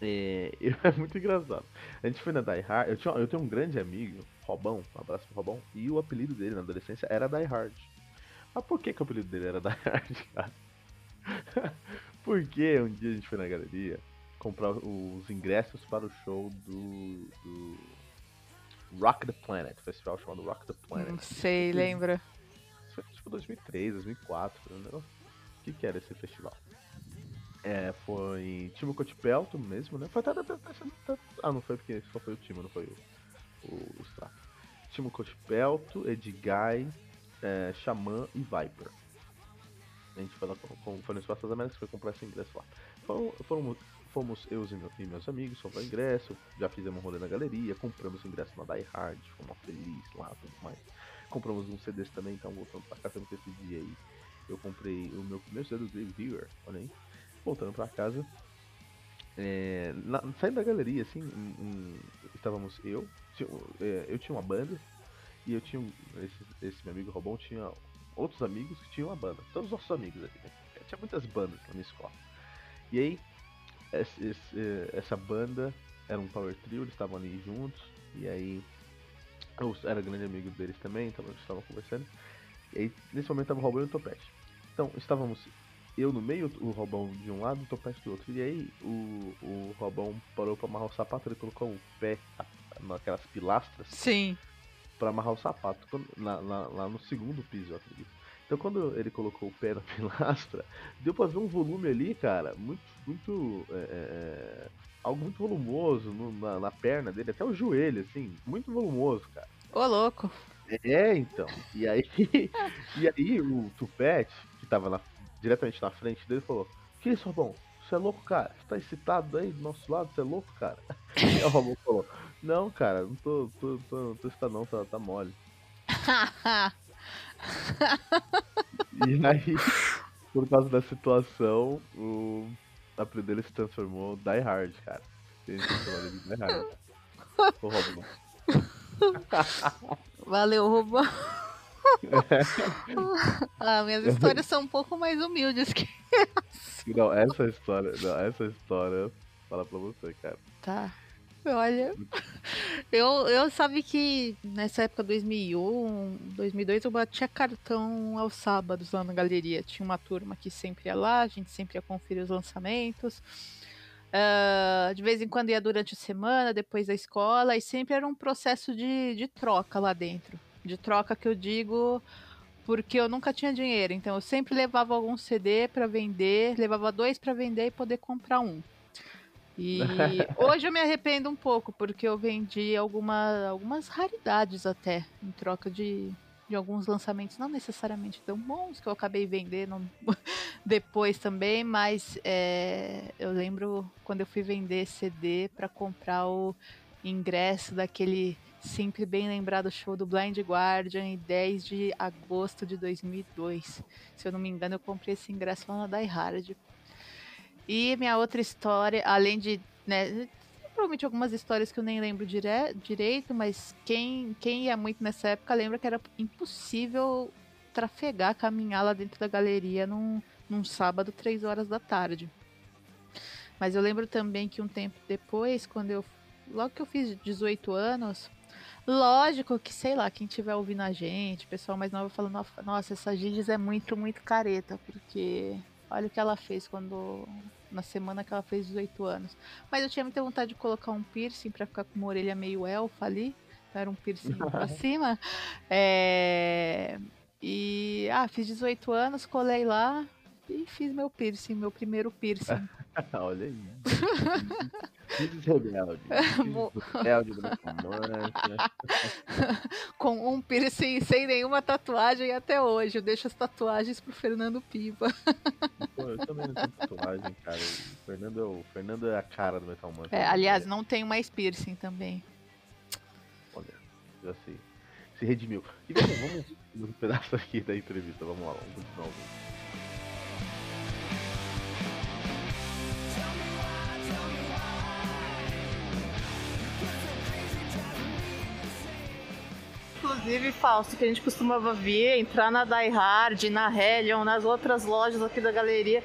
[0.01, 0.51] É,
[0.83, 1.65] é muito engraçado.
[2.03, 2.89] A gente foi na Die Hard.
[2.89, 6.35] Eu, tinha, eu tenho um grande amigo, Robão, um abraço pro Robão, e o apelido
[6.35, 7.73] dele na adolescência era Die Hard.
[8.57, 10.51] Mas por que, que o apelido dele era Die Hard, cara?
[12.25, 13.99] Porque um dia a gente foi na galeria
[14.39, 17.77] comprar os ingressos para o show do, do
[18.99, 21.09] Rock the Planet, festival chamado Rock the Planet.
[21.09, 22.19] Não sei, lembra?
[22.95, 24.89] Foi tipo 2003, 2004, né?
[24.91, 25.03] O
[25.63, 26.57] que, que era esse festival?
[27.63, 30.07] É, foi Timo Cotipelto mesmo, né?
[30.07, 30.31] Foi até,
[31.43, 32.97] Ah, não foi porque só foi o Timo, não foi o,
[33.67, 34.33] o, o Strato.
[34.89, 36.91] Timo Cotipelto, Edguy,
[37.41, 38.89] é, Xamã e Viper.
[40.15, 42.57] A gente foi lá com, com, foi no Espaço das Américas, foi comprar esse ingresso
[42.57, 42.63] lá.
[43.05, 43.31] Foram,
[44.17, 44.65] fomos eu
[44.97, 48.85] e, meus amigos, compramos ingresso, já fizemos um rolê na galeria, compramos ingresso na Die
[48.91, 50.79] Hard, fomos felizes lá, tudo mais.
[51.29, 53.93] Compramos um CDs também, então voltando pra casa esse dia aí.
[54.49, 56.89] Eu comprei o meu primeiro CD do Dave Viewer, olha aí.
[57.45, 58.25] Voltando pra casa.
[59.37, 61.99] É, na, saindo da galeria, assim, em, em,
[62.33, 63.07] estávamos eu,
[63.79, 64.79] é, eu tinha uma banda,
[65.47, 65.81] e eu tinha.
[66.17, 67.71] Esse, esse meu amigo Robão tinha
[68.15, 69.41] outros amigos que tinham uma banda.
[69.53, 70.51] Todos os nossos amigos aqui, né?
[70.87, 72.11] Tinha muitas bandas na minha escola.
[72.91, 73.19] E aí,
[73.93, 75.73] esse, esse, essa banda
[76.07, 77.81] era um power trio, eles estavam ali juntos.
[78.15, 78.63] E aí,
[79.59, 82.05] eu era grande amigo deles também, então eles estavam conversando.
[82.73, 84.31] E aí, nesse momento, tava o Robão e o Topete.
[84.73, 85.39] Então, estávamos
[85.97, 88.31] eu no meio, o Robão de um lado, o Topete do outro.
[88.31, 92.17] E aí, o, o Robão parou pra amarrar o sapato, ele colocou o pé
[92.81, 93.87] naquelas pilastras.
[93.87, 94.37] Sim.
[94.99, 98.09] Pra amarrar o sapato, lá, lá, lá no segundo piso, eu acredito.
[98.45, 100.65] Então quando ele colocou o pé na pilastra,
[101.01, 103.65] deu pra ver um volume ali, cara, muito, muito.
[103.71, 104.67] É, é, é,
[105.03, 109.47] algo muito volumoso no, na, na, perna dele, até o joelho, assim, muito volumoso, cara.
[109.71, 110.31] Ô, louco.
[110.83, 111.47] É, então.
[111.75, 112.03] E aí,
[112.97, 114.99] e aí o Tupete, que tava na,
[115.41, 116.67] diretamente na frente dele, falou:
[117.01, 117.53] Que isso, Robão?
[117.87, 118.53] Você é louco, cara?
[118.57, 120.13] Você tá excitado aí do nosso lado?
[120.13, 120.77] Você é louco, cara?
[121.41, 122.05] E o Robão falou:
[122.47, 125.35] Não, cara, não tô, tô, tô, tô excitado, não, tá, tá mole.
[129.05, 129.57] e aí,
[130.31, 132.49] por causa da situação, o
[132.97, 135.01] apelido dele se transformou Die Hard, cara.
[135.45, 136.67] Ele se transformou em Die Hard.
[137.61, 138.01] O Robin.
[140.25, 141.03] Valeu, Robão.
[141.03, 141.07] É.
[143.59, 146.43] ah, minhas histórias são um pouco mais humildes que essa.
[146.87, 149.11] Não, essa história, não, essa história
[149.49, 150.39] fala pra você, cara.
[150.63, 150.91] Tá.
[151.49, 151.95] Olha,
[152.91, 159.13] eu, eu sabe que nessa época 2001, 2002 eu batia cartão aos sábados lá na
[159.13, 159.63] galeria.
[159.63, 163.21] Tinha uma turma que sempre ia lá, a gente sempre ia conferir os lançamentos.
[164.07, 168.07] Uh, de vez em quando ia durante a semana, depois da escola, e sempre era
[168.07, 170.39] um processo de, de troca lá dentro.
[170.63, 172.01] De troca que eu digo
[172.65, 177.17] porque eu nunca tinha dinheiro, então eu sempre levava algum CD para vender, levava dois
[177.17, 178.61] para vender e poder comprar um.
[179.57, 179.79] E
[180.37, 185.69] hoje eu me arrependo um pouco, porque eu vendi alguma, algumas raridades até, em troca
[185.69, 186.11] de,
[186.47, 189.81] de alguns lançamentos não necessariamente tão bons, que eu acabei vendendo
[190.65, 196.55] depois também, mas é, eu lembro quando eu fui vender CD para comprar o
[197.03, 203.81] ingresso daquele sempre bem lembrado show do Blind Guardian em 10 de agosto de 2002.
[204.15, 206.55] Se eu não me engano, eu comprei esse ingresso lá na Die Hard
[207.67, 209.59] e minha outra história, além de.
[209.85, 210.27] Né,
[210.73, 212.47] provavelmente algumas histórias que eu nem lembro dire
[212.83, 217.31] direito, mas quem, quem ia muito nessa época lembra que era impossível
[217.73, 222.29] trafegar, caminhar lá dentro da galeria num, num sábado, três horas da tarde.
[223.59, 226.05] Mas eu lembro também que um tempo depois, quando eu.
[226.49, 228.29] Logo que eu fiz 18 anos,
[228.85, 233.15] lógico que, sei lá, quem estiver ouvindo a gente, pessoal mais novo falando, nossa, essa
[233.15, 235.57] Giges é muito, muito careta, porque
[235.89, 237.27] olha o que ela fez quando
[237.71, 239.37] na semana que ela fez 18 anos.
[239.71, 242.65] Mas eu tinha muita vontade de colocar um piercing para ficar com uma orelha meio
[242.65, 243.35] elfa ali.
[243.69, 245.19] Então era um piercing pra cima.
[245.69, 246.99] É...
[247.41, 250.05] E ah, fiz 18 anos, colei lá
[250.49, 252.67] e fiz meu piercing, meu primeiro piercing.
[253.13, 253.55] Olha aí.
[255.07, 256.01] Fiz rebelde.
[256.93, 257.31] Rebelde
[259.97, 262.97] Com um piercing sem nenhuma tatuagem até hoje.
[262.97, 265.07] Eu deixo as tatuagens pro Fernando Piva.
[265.95, 267.57] Pô, eu também não tenho tatuagem, cara.
[267.57, 270.17] O Fernando, é o Fernando é a cara do Metal Mantra.
[270.17, 272.23] É, aliás, não tenho mais piercing também.
[273.55, 273.73] Olha,
[274.23, 274.57] já sei.
[275.19, 275.63] Se redimiu.
[275.89, 278.23] E vamos, vamos um pedaço aqui da entrevista.
[278.23, 279.56] Vamos lá, vamos continuar.
[290.07, 294.85] Inclusive, Fausto, que a gente costumava ver, entrar na Die Hard, na Hellion, nas outras
[294.85, 296.03] lojas aqui da galeria.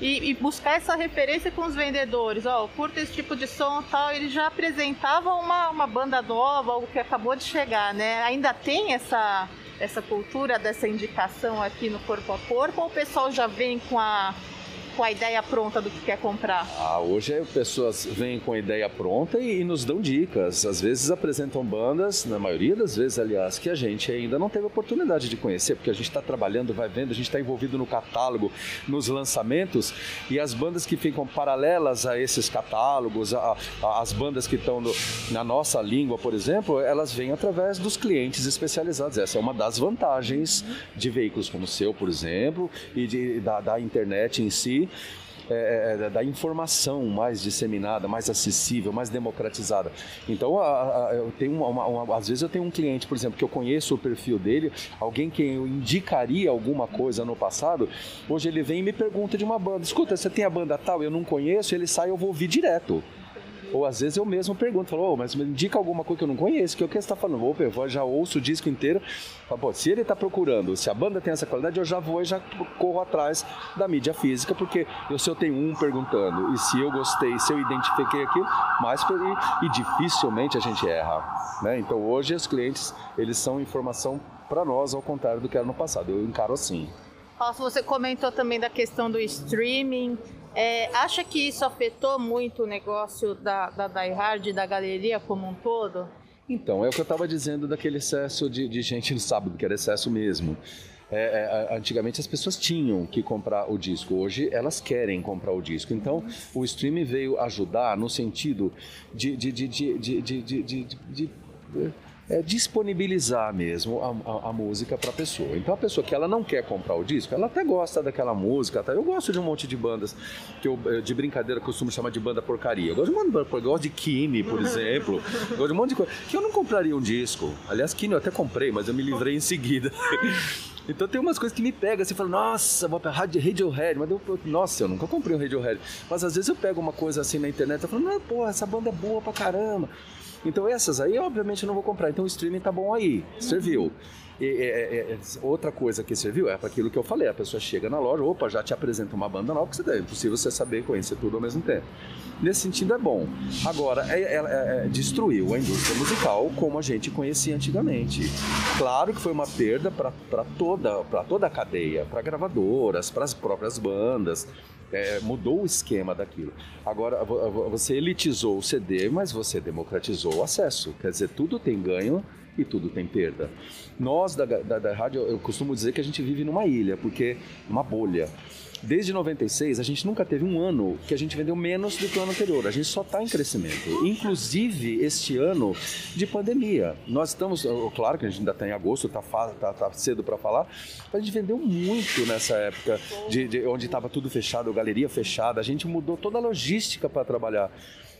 [0.00, 2.46] e, e, buscar essa referência com os vendedores.
[2.46, 4.12] Ó, oh, curta esse tipo de som tal.
[4.12, 8.22] Ele já apresentava uma, uma banda nova, algo que acabou de chegar, né?
[8.22, 13.30] Ainda tem essa, essa cultura dessa indicação aqui no corpo a corpo ou o pessoal
[13.30, 14.34] já vem com a
[14.94, 16.66] com a ideia pronta do que quer comprar?
[16.78, 20.64] Ah, hoje pessoas vêm com a ideia pronta e, e, nos dão dicas.
[20.64, 24.66] Às vezes apresentam bandas, na maioria das vezes, aliás, que a gente ainda não teve
[24.66, 27.86] oportunidade de conhecer, porque a gente está trabalhando, vai vendo, a gente está envolvido no
[27.86, 28.52] catálogo,
[28.86, 29.92] nos lançamentos,
[30.30, 34.82] e as bandas que ficam paralelas a esses catálogos, a, a, as bandas que estão
[35.30, 39.18] na nossa língua, por exemplo, elas vêm através dos clientes especializados.
[39.18, 43.60] Essa é uma das vantagens de veículos como o seu, por exemplo, e de, da,
[43.60, 44.83] da internet em si
[45.50, 49.92] é, é, da informação mais disseminada, mais acessível, mais democratizada.
[50.28, 53.36] Então, a, a, eu tenho uma, uma, às vezes eu tenho um cliente, por exemplo,
[53.36, 57.88] que eu conheço o perfil dele, alguém que eu indicaria alguma coisa no passado,
[58.28, 61.02] hoje ele vem e me pergunta de uma banda, escuta, você tem a banda tal,
[61.02, 63.02] eu não conheço, ele sai, eu vou ouvir direto.
[63.74, 66.28] Ou às vezes eu mesmo pergunto, falo, oh, mas me indica alguma coisa que eu
[66.28, 67.44] não conheço, que é o que você está falando.
[67.44, 69.02] Opa, eu já ouço o disco inteiro.
[69.48, 72.22] Falo, Pô, se ele está procurando, se a banda tem essa qualidade, eu já vou
[72.22, 72.38] e já
[72.78, 76.88] corro atrás da mídia física, porque eu, se eu tenho um perguntando, e se eu
[76.92, 78.46] gostei, se eu identifiquei aquilo,
[78.80, 81.58] mais e, e dificilmente a gente erra.
[81.60, 81.80] Né?
[81.80, 85.74] Então hoje os clientes, eles são informação para nós, ao contrário do que era no
[85.74, 86.12] passado.
[86.12, 86.88] Eu encaro assim.
[87.58, 90.16] Você comentou também da questão do streaming.
[90.54, 95.48] É, acha que isso afetou muito o negócio da, da Die Hard, da galeria como
[95.48, 96.08] um todo?
[96.48, 99.64] Então, é o que eu estava dizendo daquele excesso de, de gente no sábado, que
[99.64, 100.56] era excesso mesmo.
[101.10, 105.60] É, é, antigamente as pessoas tinham que comprar o disco, hoje elas querem comprar o
[105.60, 105.92] disco.
[105.92, 108.72] Então o streaming veio ajudar no sentido
[109.12, 109.68] de, de, de,
[112.28, 115.56] é, disponibilizar mesmo a, a, a música para a pessoa.
[115.56, 118.82] Então a pessoa que ela não quer comprar o disco, ela até gosta daquela música.
[118.82, 118.92] Tá?
[118.92, 120.16] Eu gosto de um monte de bandas
[120.60, 122.90] que eu de brincadeira costumo chamar de banda porcaria.
[122.90, 125.22] Eu gosto de banda porcaria, eu gosto de Kine, por exemplo.
[125.50, 127.52] Eu gosto de um monte de coisa que eu não compraria um disco.
[127.68, 129.92] Aliás, Kine eu até comprei, mas eu me livrei em seguida.
[130.86, 134.20] Então tem umas coisas que me pegam, você fala, nossa, vou pegar Radiohead, mas eu,
[134.44, 135.80] nossa, eu nunca comprei um Radiohead.
[136.10, 138.66] Mas às vezes eu pego uma coisa assim na internet e falo, não, pô, essa
[138.66, 139.88] banda é boa pra caramba.
[140.44, 142.10] Então essas aí, obviamente, eu não vou comprar.
[142.10, 143.90] Então o streaming tá bom aí, serviu.
[144.40, 147.60] E, é, é, outra coisa que serviu é para aquilo que eu falei: a pessoa
[147.60, 150.84] chega na loja, opa, já te apresenta uma banda nova, porque é impossível você saber
[150.84, 151.86] conhecer tudo ao mesmo tempo.
[152.42, 153.28] Nesse sentido é bom.
[153.64, 158.22] Agora, é, é, é, destruiu a indústria musical como a gente conhecia antigamente.
[158.76, 163.78] Claro que foi uma perda para toda, toda a cadeia, para gravadoras, para as próprias
[163.78, 164.48] bandas.
[164.94, 166.52] É, mudou o esquema daquilo.
[166.84, 170.94] Agora, você elitizou o CD, mas você democratizou o acesso.
[171.00, 172.24] Quer dizer, tudo tem ganho
[172.56, 173.50] e tudo tem perda.
[173.98, 177.36] Nós da, da, da rádio, eu costumo dizer que a gente vive numa ilha, porque
[177.68, 178.28] uma bolha.
[178.86, 182.18] Desde 96, a gente nunca teve um ano que a gente vendeu menos do que
[182.18, 182.66] o ano anterior.
[182.66, 183.88] A gente só está em crescimento.
[184.04, 185.74] Inclusive este ano
[186.14, 186.94] de pandemia.
[187.06, 190.36] Nós estamos, claro que a gente ainda está em agosto, está tá, tá cedo para
[190.36, 190.66] falar,
[191.10, 195.60] mas a gente vendeu muito nessa época de, de onde estava tudo fechado, galeria fechada.
[195.60, 197.70] A gente mudou toda a logística para trabalhar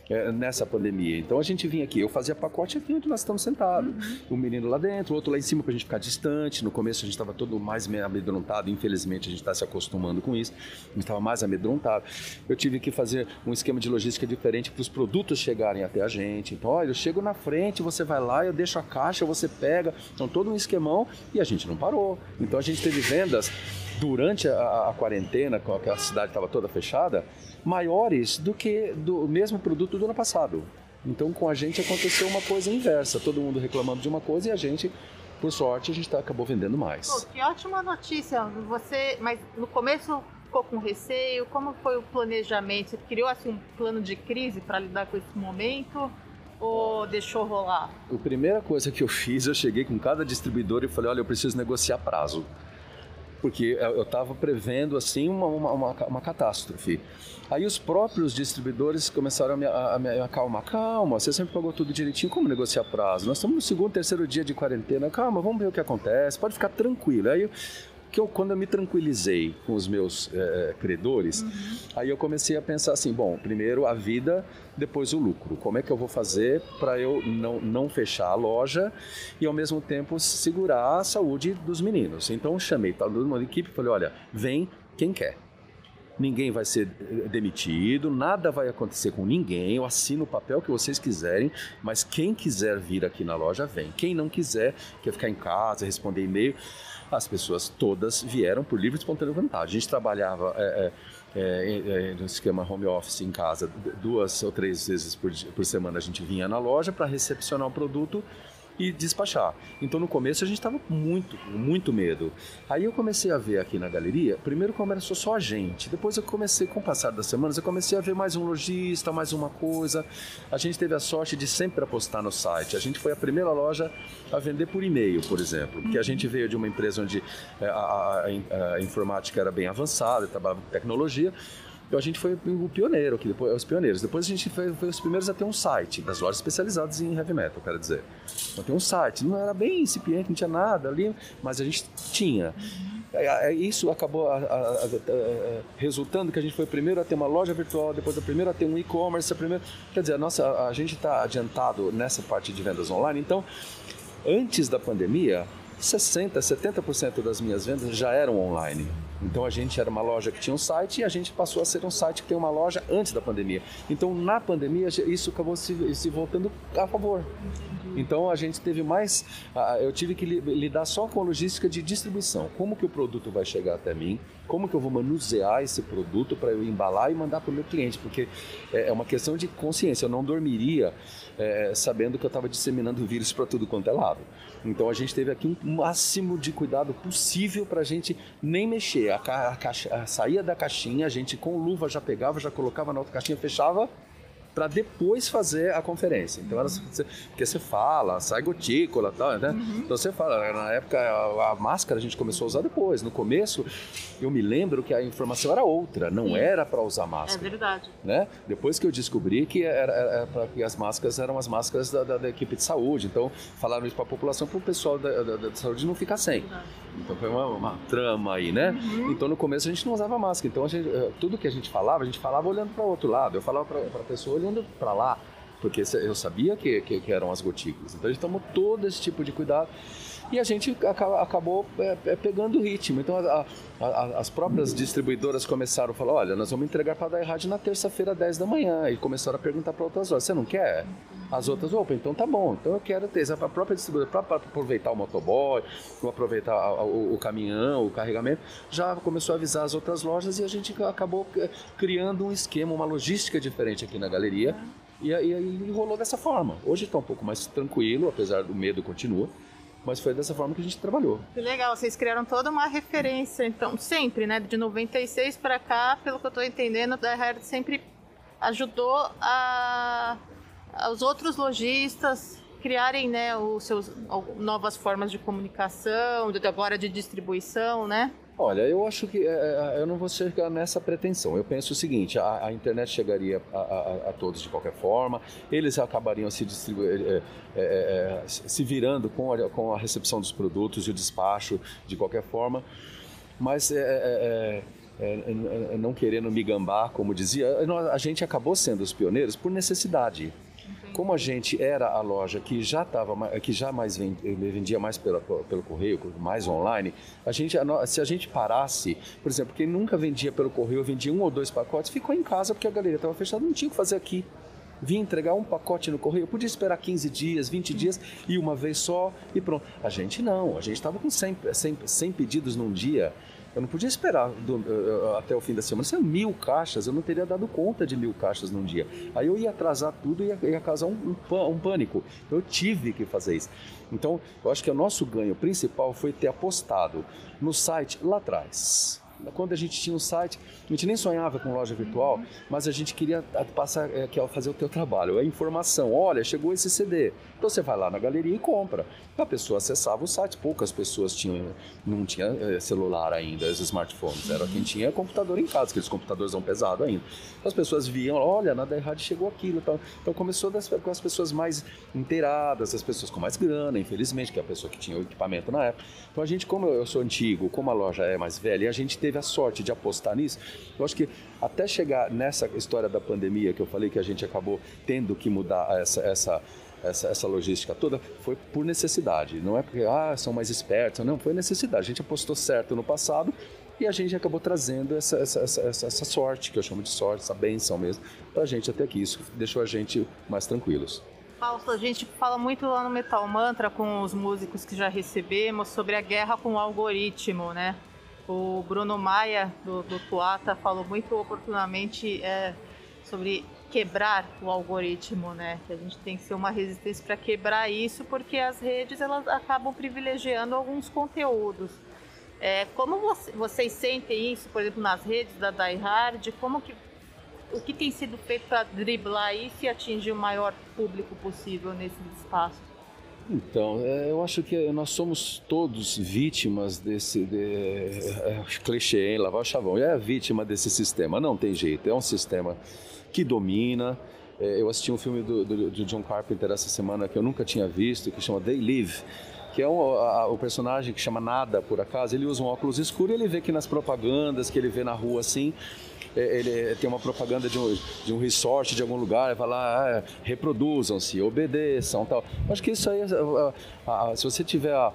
[0.09, 1.17] é, nessa pandemia.
[1.17, 3.91] Então a gente vinha aqui, eu fazia pacote aqui onde nós estamos sentados.
[3.91, 4.35] Uhum.
[4.35, 6.63] Um menino lá dentro, o outro lá em cima para a gente ficar distante.
[6.63, 10.35] No começo a gente estava todo mais amedrontado, infelizmente a gente está se acostumando com
[10.35, 10.53] isso.
[10.53, 12.05] A gente estava mais amedrontado.
[12.47, 16.07] Eu tive que fazer um esquema de logística diferente para os produtos chegarem até a
[16.07, 16.53] gente.
[16.53, 19.93] Então, olha, eu chego na frente, você vai lá, eu deixo a caixa, você pega.
[20.13, 22.19] Então todo um esquemão e a gente não parou.
[22.39, 23.51] Então a gente teve vendas
[23.99, 27.23] durante a, a quarentena, com a cidade estava toda fechada,
[27.65, 30.63] maiores do que do mesmo produto do ano passado.
[31.03, 34.51] Então com a gente aconteceu uma coisa inversa, todo mundo reclamando de uma coisa e
[34.51, 34.91] a gente,
[35.41, 37.09] por sorte, a gente tá, acabou vendendo mais.
[37.09, 38.43] Pô, que ótima notícia!
[38.45, 41.45] Você, mas no começo ficou com receio?
[41.47, 42.91] Como foi o planejamento?
[42.91, 46.11] Você criou assim um plano de crise para lidar com esse momento?
[46.59, 47.89] Ou deixou rolar?
[48.11, 51.25] A primeira coisa que eu fiz, eu cheguei com cada distribuidor e falei: olha, eu
[51.25, 52.45] preciso negociar prazo
[53.41, 56.99] porque eu estava prevendo assim uma, uma, uma, uma, catástrofe.
[57.49, 60.63] Aí os próprios distribuidores começaram a me, a me acalmar.
[60.63, 63.27] Calma, você sempre pagou tudo direitinho, como negociar prazo?
[63.27, 66.53] Nós estamos no segundo, terceiro dia de quarentena, calma, vamos ver o que acontece, pode
[66.53, 67.29] ficar tranquilo.
[67.29, 67.49] Aí
[68.15, 71.49] que eu, quando eu me tranquilizei com os meus é, credores, uhum.
[71.97, 74.45] aí eu comecei a pensar assim, bom, primeiro a vida,
[74.77, 75.57] depois o lucro.
[75.57, 78.89] Como é que eu vou fazer para eu não, não fechar a loja
[79.41, 82.29] e ao mesmo tempo segurar a saúde dos meninos?
[82.29, 85.35] Então chamei toda uma equipe e falei, olha, vem quem quer
[86.17, 86.85] ninguém vai ser
[87.29, 89.75] demitido, nada vai acontecer com ninguém.
[89.75, 91.51] Eu assino o papel que vocês quiserem,
[91.83, 93.91] mas quem quiser vir aqui na loja, vem.
[93.97, 96.55] Quem não quiser, quer ficar em casa, responder e-mail
[97.15, 99.71] as pessoas todas vieram por livre e espontânea vontade.
[99.71, 103.69] A gente trabalhava é, é, é, é, no esquema home office em casa,
[104.01, 107.71] duas ou três vezes por, por semana a gente vinha na loja para recepcionar o
[107.71, 108.23] produto
[108.77, 109.53] e despachar.
[109.81, 112.31] Então no começo a gente estava muito, muito medo.
[112.69, 116.23] Aí eu comecei a ver aqui na galeria, primeiro começou só a gente, depois eu
[116.23, 119.49] comecei, com o passar das semanas, eu comecei a ver mais um lojista, mais uma
[119.49, 120.05] coisa.
[120.51, 122.75] A gente teve a sorte de sempre apostar no site.
[122.75, 123.91] A gente foi a primeira loja
[124.31, 127.23] a vender por e-mail, por exemplo, porque a gente veio de uma empresa onde
[127.61, 131.33] é, a, a, a, a informática era bem avançada, trabalhava com tecnologia.
[131.87, 134.01] Então a gente foi o pioneiro, que depois, os pioneiros.
[134.01, 137.15] Depois a gente foi, foi, os primeiros a ter um site das lojas especializadas em
[137.15, 138.01] heavy metal, quero dizer.
[138.51, 141.85] Então tem um site, não era bem incipiente, não tinha nada ali, mas a gente
[142.11, 142.53] tinha.
[143.13, 144.89] É, é, isso acabou a, a, a,
[145.77, 148.53] resultando que a gente foi primeiro a ter uma loja virtual, depois a primeira a
[148.53, 149.63] ter um e-commerce, a primeira,
[149.93, 153.19] quer dizer, a nossa, a gente está adiantado nessa parte de vendas online.
[153.19, 153.43] Então,
[154.25, 155.45] antes da pandemia,
[155.79, 158.87] 60, 70% das minhas vendas já eram online.
[159.21, 161.65] Então a gente era uma loja que tinha um site e a gente passou a
[161.65, 163.61] ser um site que tem uma loja antes da pandemia.
[163.89, 167.23] Então na pandemia isso acabou se, se voltando a favor.
[167.95, 169.25] Então a gente teve mais,
[169.79, 172.49] eu tive que lidar só com a logística de distribuição.
[172.57, 174.19] Como que o produto vai chegar até mim?
[174.47, 177.63] Como que eu vou manusear esse produto para eu embalar e mandar para o meu
[177.63, 177.97] cliente?
[177.97, 178.27] Porque
[178.73, 180.05] é, é uma questão de consciência.
[180.05, 180.93] Eu não dormiria
[181.37, 184.19] é, sabendo que eu estava disseminando vírus para tudo quanto é lado.
[184.65, 189.09] Então a gente teve aqui um máximo de cuidado possível para a gente nem mexer.
[189.11, 192.91] A, a, caixa, a, saía da caixinha, a gente com luva já pegava, já colocava
[192.91, 193.89] na outra caixinha, fechava
[194.55, 196.39] para depois fazer a conferência.
[196.39, 196.69] Então, era,
[197.27, 199.49] porque você fala, sai gotícula e tal, né?
[199.49, 199.77] Uhum.
[199.79, 203.01] Então você fala, na época a, a, máscara a gente começou a usar depois.
[203.01, 203.65] No começo,
[204.21, 206.37] eu me lembro que a informação era outra, não Sim.
[206.37, 207.45] era para usar máscara.
[207.45, 207.89] É verdade.
[208.01, 208.27] Né?
[208.47, 212.05] Depois que eu descobri que, era, era, era que as máscaras eram as máscaras da,
[212.05, 213.29] da, da equipe de saúde, então
[213.59, 216.45] falaram isso para a população, para o pessoal da, da, da, saúde não ficar sem.
[216.99, 218.71] Então foi uma, uma trama aí, né?
[218.71, 219.11] Uhum.
[219.11, 221.69] Então no começo a gente não usava máscara, então gente, eh, tudo que a gente
[221.69, 223.37] falava, a gente falava olhando para o outro lado.
[223.37, 225.17] Eu falava para a pessoa olhando para lá,
[225.61, 227.95] porque eu sabia que, que, que, eram as gotículas.
[227.95, 229.69] Então a gente tomou todo esse tipo de cuidado
[230.31, 233.01] e a gente acabou é, pegando o ritmo.
[233.01, 233.45] Então a,
[233.79, 237.57] a, as próprias distribuidoras começaram a falar: olha, nós vamos entregar para a rádio na
[237.57, 238.89] terça-feira, 10 da manhã.
[238.89, 240.85] E começaram a perguntar para outras lojas: você não quer?
[241.31, 243.25] As outras, opa, então tá bom, então eu quero ter.
[243.31, 245.63] A própria distribuidora, para aproveitar o motoboy,
[246.07, 250.47] aproveitar o, o, caminhão, o carregamento, já começou a avisar as outras lojas e a
[250.47, 254.55] gente acabou é, criando um esquema, uma logística diferente aqui na galeria.
[255.01, 256.57] E aí rolou dessa forma.
[256.65, 259.27] Hoje está um pouco mais tranquilo, apesar do medo continua.
[259.85, 261.19] Mas foi dessa forma que a gente trabalhou.
[261.33, 264.39] Que legal, vocês criaram toda uma referência, então, sempre, né?
[264.39, 267.83] De 96 para cá, pelo que eu estou entendendo, a Herd sempre
[268.41, 270.17] ajudou a,
[270.91, 273.91] os outros lojistas criarem né, os seus,
[274.37, 278.11] novas formas de comunicação, agora de distribuição, né?
[278.37, 281.37] Olha, eu acho que é, é, eu não vou chegar nessa pretensão.
[281.37, 285.21] Eu penso o seguinte: a, a internet chegaria a, a, a, todos de qualquer forma,
[285.49, 287.21] eles acabariam se é,
[287.55, 291.95] é, é, se virando com a, com a recepção dos produtos e o despacho de
[291.95, 292.61] qualquer forma,
[293.39, 294.61] mas é,
[295.77, 297.57] não querendo me gambar, como dizia,
[297.91, 300.33] a gente acabou sendo os pioneiros por necessidade.
[300.95, 305.19] Como a gente era a loja que já estava, que já mais vendia mais pela,
[305.19, 306.93] pelo correio, mais online,
[307.25, 311.21] a gente, se a gente parasse, por exemplo, quem nunca vendia pelo correio, vendia um
[311.21, 313.75] ou dois pacotes, ficou em casa porque a galeria estava fechada, não tinha o que
[313.75, 314.23] fazer aqui.
[314.81, 318.77] Vim entregar um pacote no correio, podia esperar 15 dias, 20 dias e uma vez
[318.77, 319.65] só e pronto.
[319.83, 323.11] A gente não, a gente estava com 100, 100, 100 pedidos num dia.
[323.55, 325.85] Eu não podia esperar do, uh, até o fim da semana.
[325.85, 328.85] São mil caixas, eu não teria dado conta de mil caixas num dia.
[329.15, 332.03] Aí eu ia atrasar tudo e ia, ia causar um, um, um pânico.
[332.29, 333.49] Eu tive que fazer isso.
[333.91, 337.05] Então, eu acho que o nosso ganho principal foi ter apostado
[337.41, 341.53] no site lá atrás quando a gente tinha um site, a gente nem sonhava com
[341.53, 343.23] loja virtual, mas a gente queria
[343.55, 345.93] passar, é, é fazer o teu trabalho, a informação.
[345.93, 347.13] Olha, chegou esse CD.
[347.37, 348.85] Então você vai lá na galeria e compra.
[349.17, 351.47] A pessoa acessava o site, poucas pessoas tinham,
[351.85, 354.29] não tinha é, celular ainda, os smartphones.
[354.29, 357.03] Era quem tinha computador em casa, aqueles computadores são pesados ainda.
[357.43, 359.59] As pessoas viam, olha, na errado chegou aquilo.
[359.59, 361.63] Então, então começou das, com as pessoas mais
[361.93, 365.51] inteiradas, as pessoas com mais grana, infelizmente, que é a pessoa que tinha o equipamento
[365.51, 365.83] na época.
[366.11, 368.97] Então a gente, como eu sou antigo, como a loja é mais velha, a gente
[369.05, 370.39] teve a sorte de apostar nisso.
[370.79, 371.07] Eu acho que
[371.39, 375.29] até chegar nessa história da pandemia que eu falei que a gente acabou tendo que
[375.29, 376.41] mudar essa, essa
[376.83, 379.39] essa, essa, logística toda foi por necessidade.
[379.39, 381.83] Não é porque ah, são mais espertos, não, foi necessidade.
[381.83, 383.33] A gente apostou certo no passado
[383.79, 387.23] e a gente acabou trazendo essa, essa, essa, essa sorte, que eu chamo de sorte,
[387.23, 388.03] essa benção mesmo,
[388.33, 389.01] para a gente até aqui.
[389.01, 391.01] Isso deixou a gente mais tranquilos.
[391.39, 395.69] Fausto, a gente fala muito lá no Metal Mantra com os músicos que já recebemos
[395.69, 397.75] sobre a guerra com o algoritmo, né?
[398.27, 402.55] O Bruno Maia, do, do Tuata, falou muito oportunamente é,
[403.03, 405.59] sobre quebrar o algoritmo, né?
[405.67, 409.27] Que a gente tem que ser uma resistência para quebrar isso, porque as redes elas
[409.27, 411.71] acabam privilegiando alguns conteúdos.
[412.39, 416.27] É, como você, vocês sentem isso, por exemplo, nas redes da Die Hard?
[416.39, 416.75] Como que
[417.51, 421.95] o que tem sido feito para driblar isso e atingir o maior público possível nesse
[422.17, 422.59] espaço?
[423.29, 429.17] Então, é, eu acho que nós somos todos vítimas desse de, é, clichê, hein?
[429.17, 429.77] Lavar o chavão.
[429.77, 431.89] É vítima desse sistema, não tem jeito.
[431.89, 432.55] É um sistema
[433.11, 433.97] que domina.
[434.39, 437.43] É, eu assisti um filme do, do, do, John Carpenter essa semana que eu nunca
[437.43, 439.01] tinha visto, que chama They Live,
[439.55, 442.15] que é um, a, o personagem que chama Nada, por acaso.
[442.15, 444.93] Ele usa um óculos escuro e ele vê que nas propagandas que ele vê na
[444.93, 449.35] rua assim, é, ele tem uma propaganda de um, de um resort de algum lugar,
[449.35, 452.23] vai lá, ah, reproduzam-se, obedeçam tal.
[452.49, 453.01] Acho que isso aí,
[454.15, 454.93] se você tiver a,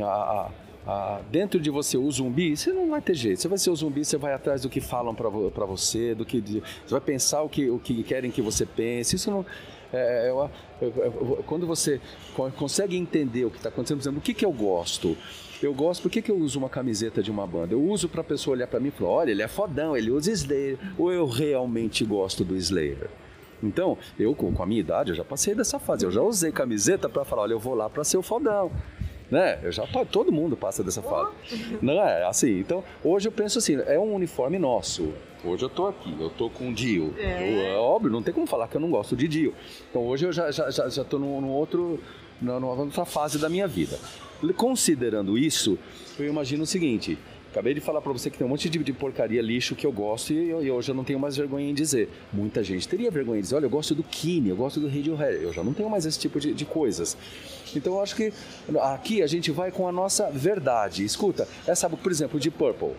[0.00, 0.50] a,
[0.86, 3.40] a, dentro de você o zumbi, você não vai ter jeito.
[3.40, 5.28] Você vai ser o zumbi, você vai atrás do que falam para
[5.66, 9.16] você, do que você vai pensar o que, o que querem que você pense.
[9.16, 9.44] Isso não.
[9.92, 10.32] É,
[10.80, 11.10] é, é,
[11.46, 12.00] quando você
[12.56, 15.16] consegue entender o que está acontecendo, por exemplo, o que, que eu gosto?
[15.62, 17.74] Eu gosto, por que, que eu uso uma camiseta de uma banda?
[17.74, 20.10] Eu uso para a pessoa olhar para mim e falar: olha, ele é fodão, ele
[20.10, 20.78] usa Slayer.
[20.98, 23.08] Ou eu realmente gosto do Slayer?
[23.62, 26.04] Então, eu com a minha idade, eu já passei dessa fase.
[26.04, 28.70] Eu já usei camiseta para falar: olha, eu vou lá para ser o fodão
[29.32, 29.58] né?
[29.62, 31.32] Eu já todo mundo passa dessa fase.
[31.80, 32.58] Não é assim.
[32.58, 35.10] Então, hoje eu penso assim, é um uniforme nosso.
[35.42, 37.14] Hoje eu tô aqui, eu tô com o Dio.
[37.18, 37.40] É.
[37.40, 39.54] Eu, é óbvio, não tem como falar que eu não gosto de Dio.
[39.88, 41.98] Então hoje eu já, já, já, já tô num, num outro,
[42.42, 43.98] numa outra fase da minha vida.
[44.56, 45.78] Considerando isso,
[46.18, 47.18] eu imagino o seguinte:
[47.52, 49.92] Acabei de falar para você que tem um monte de, de, porcaria, lixo que eu
[49.92, 52.08] gosto e, e hoje eu não tenho mais vergonha em dizer.
[52.32, 55.42] Muita gente teria vergonha em dizer, olha, eu gosto do Kine, eu gosto do Radiohead.
[55.42, 57.14] Eu já não tenho mais esse tipo de, de coisas.
[57.76, 58.32] Então eu acho que
[58.80, 61.04] aqui a gente vai com a nossa verdade.
[61.04, 62.92] Escuta, essa, por exemplo, de Purple.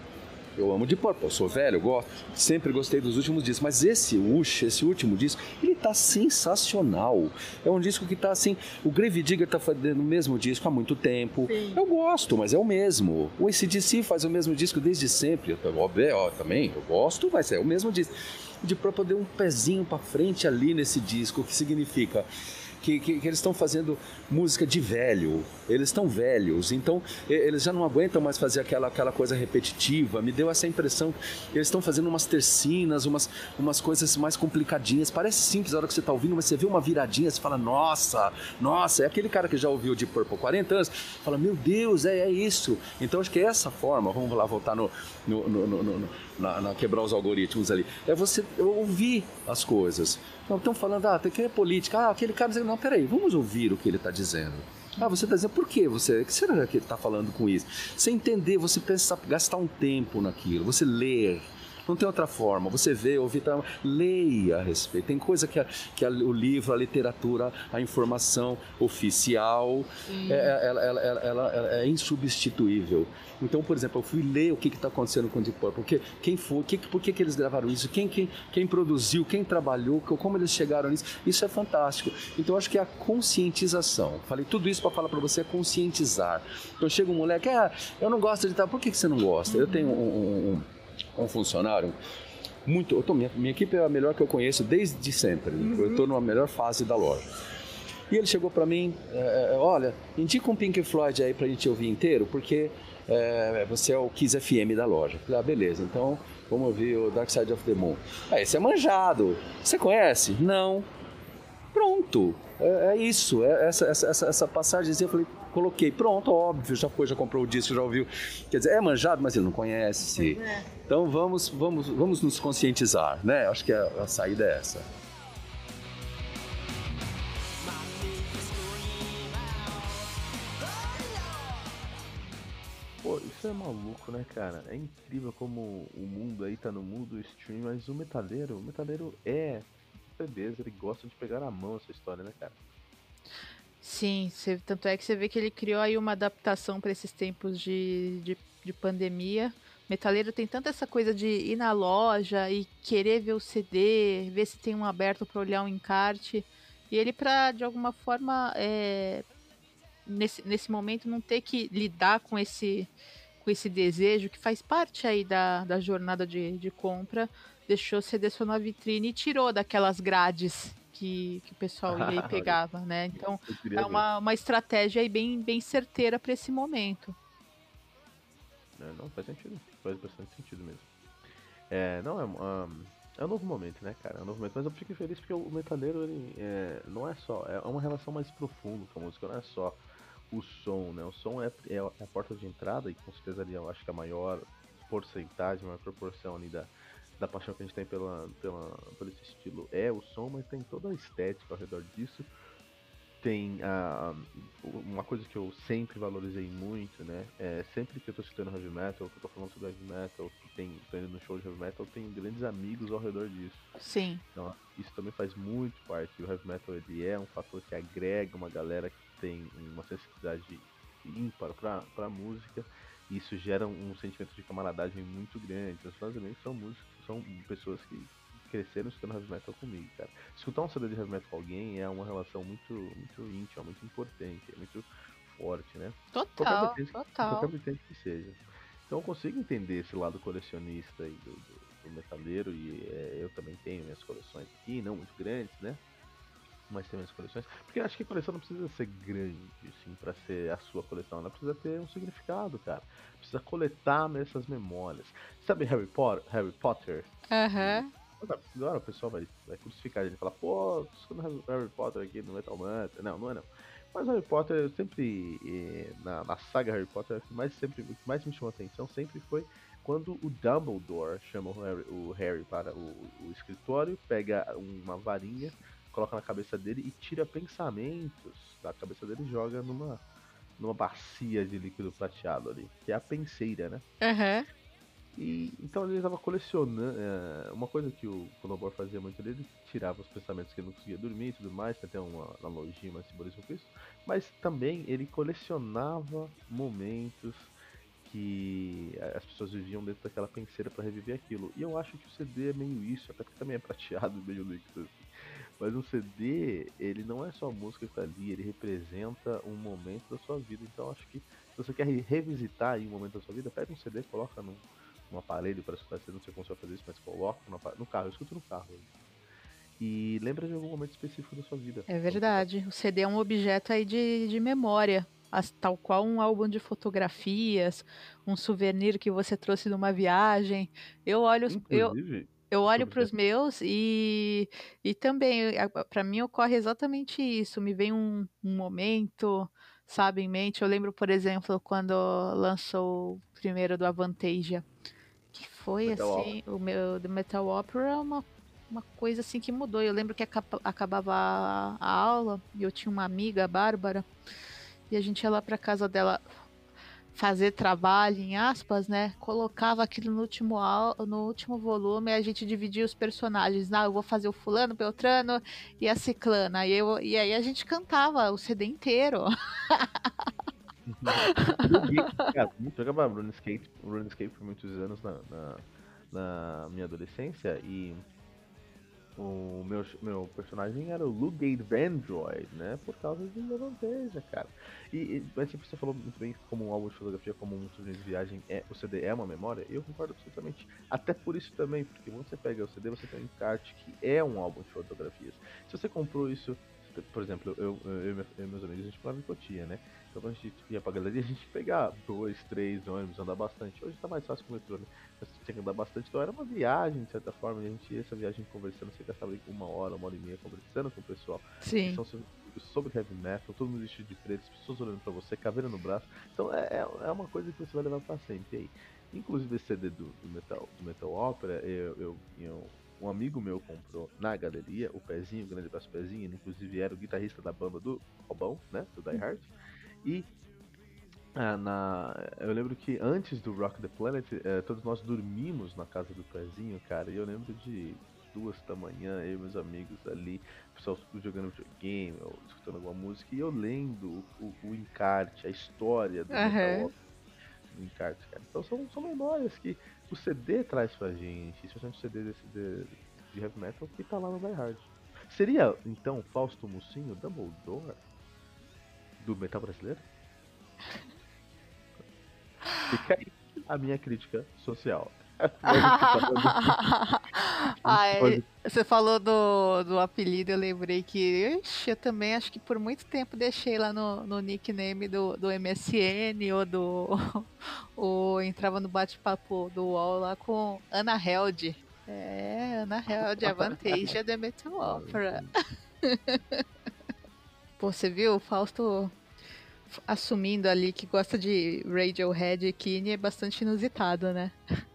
[0.58, 4.64] Eu amo de Purple, sou velho, gosto, sempre gostei dos últimos discos, mas esse Ush,
[4.64, 7.30] esse último disco, ele tá sensacional.
[7.66, 10.72] É um disco que tá assim, o Grave Digger tá fazendo o mesmo disco há
[10.72, 11.48] muito tempo.
[11.50, 11.74] Sim.
[11.76, 13.32] Eu gosto, mas é o mesmo.
[13.40, 15.58] O ACDC faz o mesmo disco desde sempre.
[15.76, 18.14] Óbvio, ó, também, eu gosto, mas é o mesmo disco.
[18.64, 22.26] De Purple deu um pezinho para frente ali nesse disco, o que significa
[22.84, 23.98] que, que, que eles estão fazendo
[24.30, 29.12] música de velho, eles estão velhos, então eles já não aguentam mais fazer aquela, aquela
[29.12, 30.22] coisa repetitiva.
[30.22, 31.14] Me deu essa impressão
[31.52, 35.10] que eles estão fazendo umas tercinas, umas, umas coisas mais complicadinhas.
[35.10, 37.58] Parece simples a hora que você está ouvindo, mas você vê uma viradinha, você fala,
[37.58, 40.90] nossa, nossa, é aquele cara que já ouviu de Purple 40 anos,
[41.24, 42.78] fala, meu Deus, é, é isso.
[43.00, 44.92] Então acho que é essa forma, vamos lá voltar no,
[45.26, 46.10] no, no, no
[46.40, 50.20] na, na, quebrar os algoritmos ali, é você ouvir as coisas.
[50.50, 53.34] Não estão falando, ah, tem que é política, ah, aquele cara dizendo, não, peraí, vamos
[53.34, 54.54] ouvir o que ele está dizendo.
[55.00, 55.88] Ah, você está dizendo por quê?
[55.88, 57.66] Você, que será que ele está falando com isso?
[57.98, 61.42] Você entender, você pensar, gastar um tempo naquilo, você ler,
[61.88, 62.70] não tem outra forma.
[62.70, 65.06] Você vê, ouvir, tá, leia a respeito.
[65.06, 65.66] Tem coisa que, a,
[65.96, 69.84] que a, o livro, a literatura, a informação oficial,
[70.30, 71.22] é, é, ela, ela, ela,
[71.54, 73.06] ela, é insubstituível.
[73.42, 76.02] Então, por exemplo, eu fui ler o que está acontecendo com o Deep Purple, porque
[76.22, 80.00] quem foi, que, por que, que eles gravaram isso, quem, quem, quem produziu, quem trabalhou,
[80.02, 81.04] como eles chegaram nisso.
[81.26, 82.12] Isso é fantástico.
[82.38, 84.20] Então, eu acho que é a conscientização.
[84.28, 86.42] Falei tudo isso para falar para você é conscientizar.
[86.78, 89.18] Então, chega um moleque, ah, eu não gosto de tal, por que, que você não
[89.18, 89.58] gosta?
[89.58, 90.62] Eu tenho um, um um
[91.28, 91.94] funcionário
[92.66, 92.96] muito.
[92.96, 95.54] Eu tô, minha, minha equipe é a melhor que eu conheço desde sempre.
[95.54, 95.76] Uhum.
[95.80, 97.24] Eu estou numa melhor fase da loja.
[98.12, 101.50] E ele chegou para mim, é, é, olha, indica um Pink Floyd aí para a
[101.50, 102.70] gente ouvir inteiro, porque
[103.08, 105.18] é, você é o Kiss FM da loja.
[105.26, 106.18] Falei, ah, beleza, então
[106.50, 107.96] vamos ouvir o Dark Side of the Moon.
[108.30, 109.36] Ah, esse é manjado.
[109.64, 110.36] Você conhece?
[110.40, 110.84] Não.
[111.74, 112.36] Pronto.
[112.60, 113.44] É, é isso.
[113.44, 117.44] É essa, essa, essa, essa passagem, eu falei, coloquei, pronto, óbvio, já foi, já comprou
[117.44, 118.06] o disco, já ouviu.
[118.50, 120.40] Quer dizer, é manjado, mas ele não conhece.
[120.40, 120.64] É.
[120.86, 123.48] Então vamos, vamos, vamos nos conscientizar, né?
[123.48, 124.82] Acho que a, a saída é essa.
[133.02, 134.64] Pô, isso é maluco, né, cara?
[134.70, 139.14] É incrível como o mundo aí tá no mundo stream, mas o metaleiro, o metaleiro
[139.26, 139.62] é
[140.20, 142.52] ele gosta de pegar na mão essa história, né, cara?
[143.82, 144.32] Sim,
[144.66, 148.22] tanto é que você vê que ele criou aí uma adaptação para esses tempos de,
[148.24, 149.54] de, de, pandemia.
[149.90, 154.46] Metaleiro tem tanta essa coisa de ir na loja e querer ver o CD, ver
[154.46, 156.46] se tem um aberto para olhar um encarte.
[156.90, 159.24] E ele, para de alguma forma, é,
[160.08, 162.88] nesse, nesse momento, não ter que lidar com esse,
[163.44, 167.30] com esse desejo que faz parte aí da, da jornada de, de compra,
[167.68, 172.20] deixou o CD só na vitrine e tirou daquelas grades que, que o pessoal ia
[172.20, 173.08] e pegava, né?
[173.08, 173.40] Então
[173.72, 177.16] é uma, uma estratégia aí bem, bem certeira para esse momento.
[178.80, 179.60] Não, faz sentido.
[179.82, 180.80] Faz bastante sentido mesmo.
[181.72, 182.84] É, não, é, um,
[183.18, 184.20] é um novo momento, né, cara?
[184.20, 184.54] É um novo momento.
[184.56, 187.46] Mas eu fico feliz porque o metaleiro, ele é, não é só.
[187.48, 189.76] É uma relação mais profunda com a música, não é só
[190.32, 191.04] o som, né?
[191.04, 193.90] O som é, é a porta de entrada e com certeza ali eu acho que
[193.90, 194.40] a maior
[194.90, 196.66] porcentagem, a maior proporção ali da,
[197.24, 200.46] da paixão que a gente tem pela, pela, pelo esse estilo é o som, mas
[200.46, 202.26] tem toda a estética ao redor disso
[203.24, 204.14] tem a,
[204.62, 207.26] uma coisa que eu sempre valorizei muito, né?
[207.40, 210.30] É, sempre que eu tô citando heavy metal, que eu tô falando sobre heavy metal,
[210.42, 213.58] que tem, tô indo no show de heavy metal, tem grandes amigos ao redor disso.
[213.80, 214.20] Sim.
[214.30, 216.22] Então, isso também faz muito parte.
[216.22, 220.62] O heavy metal ele é um fator que agrega uma galera que tem uma sensibilidade
[221.06, 222.66] ímpar pra, pra música.
[223.10, 225.88] E isso gera um sentimento de camaradagem muito grande.
[225.88, 228.10] Os fãs são músicos, são pessoas que
[228.50, 230.12] cresceram escutando heavy metal comigo, cara.
[230.36, 233.86] Escutar um CD de heavy metal com alguém é uma relação muito, muito íntima, muito
[233.86, 234.86] importante, é muito
[235.38, 235.94] forte, né?
[236.14, 237.28] Total, qualquer total.
[237.28, 238.36] Qualquer vertente que seja.
[238.86, 243.30] Então eu consigo entender esse lado colecionista aí do, do, do metaleiro e é, eu
[243.32, 245.80] também tenho minhas coleções aqui, não muito grandes, né?
[246.82, 247.46] Tem minhas coleções.
[247.66, 251.20] Porque acho que a coleção não precisa ser grande, assim, pra ser a sua coleção.
[251.20, 252.84] Ela precisa ter um significado, cara.
[253.18, 255.06] Precisa coletar essas memórias.
[255.46, 256.24] Sabe Harry Potter?
[256.32, 257.06] Harry Potter?
[257.32, 257.82] Aham.
[257.84, 258.04] Uhum.
[258.56, 262.34] Agora o pessoal vai, vai crucificar ele e falar, pô, escutando Harry Potter aqui no
[262.34, 263.04] Metal Mantra.
[263.04, 263.44] Não, não é não.
[263.94, 268.08] Mas Harry Potter, eu sempre, na, na saga Harry Potter, o que, mais sempre, que
[268.08, 269.46] mais me chamou a atenção sempre foi
[269.84, 275.52] quando o Dumbledore chama o Harry, o Harry para o, o, escritório, pega uma varinha,
[275.94, 280.02] coloca na cabeça dele e tira pensamentos da cabeça dele e joga numa,
[280.60, 283.82] numa bacia de líquido prateado ali, que é a penseira, né?
[284.02, 284.40] Aham.
[284.40, 284.64] Uhum.
[285.16, 287.00] E então ele estava colecionando.
[287.00, 290.68] É, uma coisa que o Conobor fazia muito ali, ele tirava os pensamentos que ele
[290.68, 293.68] não conseguia dormir e tudo mais, tem até uma analogia, uma simbolismo com isso.
[294.08, 297.36] Mas também ele colecionava momentos
[298.06, 301.52] que as pessoas viviam dentro daquela penseira para reviver aquilo.
[301.56, 304.44] E eu acho que o CD é meio isso, até porque também é prateado, meio
[304.44, 305.03] líquido assim.
[305.60, 310.04] Mas um CD, ele não é só música que tá ali, ele representa um momento
[310.10, 310.64] da sua vida.
[310.74, 313.78] Então acho que se você quer revisitar aí um momento da sua vida, pega um
[313.78, 314.56] CD, coloca num
[315.14, 317.86] um aparelho para escutar, não sei como você vai fazer isso, mas coloca no, no
[317.86, 318.66] carro, eu escuto no carro.
[319.80, 321.84] E lembra de algum momento específico da sua vida.
[321.88, 322.66] É verdade.
[322.68, 325.06] O CD é um objeto aí de, de memória.
[325.32, 327.84] As, tal qual um álbum de fotografias,
[328.26, 330.70] um souvenir que você trouxe de uma viagem.
[331.06, 331.48] Eu olho.
[331.48, 334.48] Inclusive, eu, eu olho para os meus e,
[334.84, 335.54] e também,
[335.90, 337.60] para mim, ocorre exatamente isso.
[337.60, 339.50] Me vem um, um, momento,
[339.88, 340.62] sabe, em mente.
[340.62, 341.94] Eu lembro, por exemplo, quando
[342.36, 344.64] lançou o primeiro do Avantasia
[345.34, 346.56] que foi Metal assim, Opera.
[346.56, 348.24] o meu do Metal Opera é uma,
[348.70, 349.82] uma coisa assim que mudou.
[349.82, 350.24] Eu lembro que
[350.64, 354.06] acabava a, a aula e eu tinha uma amiga, a Bárbara,
[354.92, 356.22] e a gente ia lá pra casa dela
[357.14, 359.14] fazer trabalho, em aspas, né?
[359.20, 360.58] Colocava aquilo no último,
[361.08, 363.72] no último volume a gente dividia os personagens.
[363.72, 365.42] Ah, eu vou fazer o fulano, Beltrano
[365.80, 366.66] e a ciclana.
[366.66, 369.26] E, eu, e aí a gente cantava o CD inteiro.
[372.34, 375.58] cara, jogava RuneScape, RuneScape por muitos anos na, na,
[376.12, 377.96] na, minha adolescência e
[379.16, 382.78] o meu, meu personagem era o Lugate Vandroid, né?
[382.78, 384.50] Por causa de Levanteja, cara.
[384.92, 387.70] E, e, mas tipo, você falou muito bem como um álbum de fotografia, como um
[387.70, 390.66] souvenir de viagem, é, o CD é uma memória, eu concordo absolutamente.
[390.90, 393.98] Até por isso também, porque quando você pega o CD, você tem um encarte que
[394.02, 395.36] é um álbum de fotografias.
[395.68, 396.58] Se você comprou isso,
[397.12, 397.82] por exemplo, eu,
[398.38, 399.80] e meus amigos, a gente falava em Cotia, né?
[400.10, 403.84] Então quando a gente ia pra galeria, a gente pegar dois, três ônibus, andar bastante.
[403.84, 404.86] Hoje tá mais fácil com o metrô, né?
[405.20, 408.02] Mas tinha que andar bastante, então era uma viagem, de certa forma, a gente ia
[408.02, 411.42] essa viagem conversando, você gastava uma hora, uma hora e meia conversando com o pessoal.
[411.62, 411.90] Sim.
[411.90, 412.06] Então,
[412.58, 415.78] sobre heavy metal, todo mundo vestido de preto, as pessoas olhando pra você, caveira no
[415.78, 416.08] braço.
[416.34, 418.70] Então é, é, é uma coisa que você vai levar pra sempre aí.
[419.14, 422.70] Inclusive esse CD do, do Metal, do Metal Opera, eu, eu, eu
[423.02, 426.94] um amigo meu comprou na galeria, o Pezinho, o grande abraço Pezinho, ele inclusive era
[426.94, 429.40] o guitarrista da banda do Robão, né, do Die Hard.
[430.06, 430.24] E
[431.36, 435.86] ah, na, eu lembro que antes do Rock the Planet, eh, todos nós dormimos na
[435.86, 437.10] casa do Pezinho, cara.
[437.10, 437.96] E eu lembro de
[438.34, 442.94] duas da manhã, eu e meus amigos ali, o pessoal jogando videogame, ou escutando alguma
[442.94, 446.92] música, e eu lendo o, o encarte, a história do uhum.
[447.80, 448.44] encarte, cara.
[448.50, 449.78] Então são, são memórias que
[450.12, 452.84] o CD traz pra gente, especialmente o CD desse, de,
[453.34, 454.78] de heavy metal que tá lá no Die Hard.
[455.30, 457.96] Seria, então, Fausto Mucinho Dumbledore
[459.26, 460.00] do metal brasileiro?
[462.90, 463.28] Fica aí
[463.68, 465.12] a minha crítica social.
[467.84, 472.80] é, você falou do, do apelido, eu lembrei que ixi, eu também acho que por
[472.80, 477.10] muito tempo deixei lá no, no nickname do, do MSN ou do.
[477.96, 481.76] ou entrava no bate-papo do UOL lá com Ana Held.
[482.08, 485.44] É, Ana Held, a Vantage do Metal Opera.
[487.80, 488.36] Pô, você viu?
[488.36, 489.12] O Fausto
[490.08, 494.52] assumindo ali que gosta de Radiohead e Kine é bastante inusitado, né?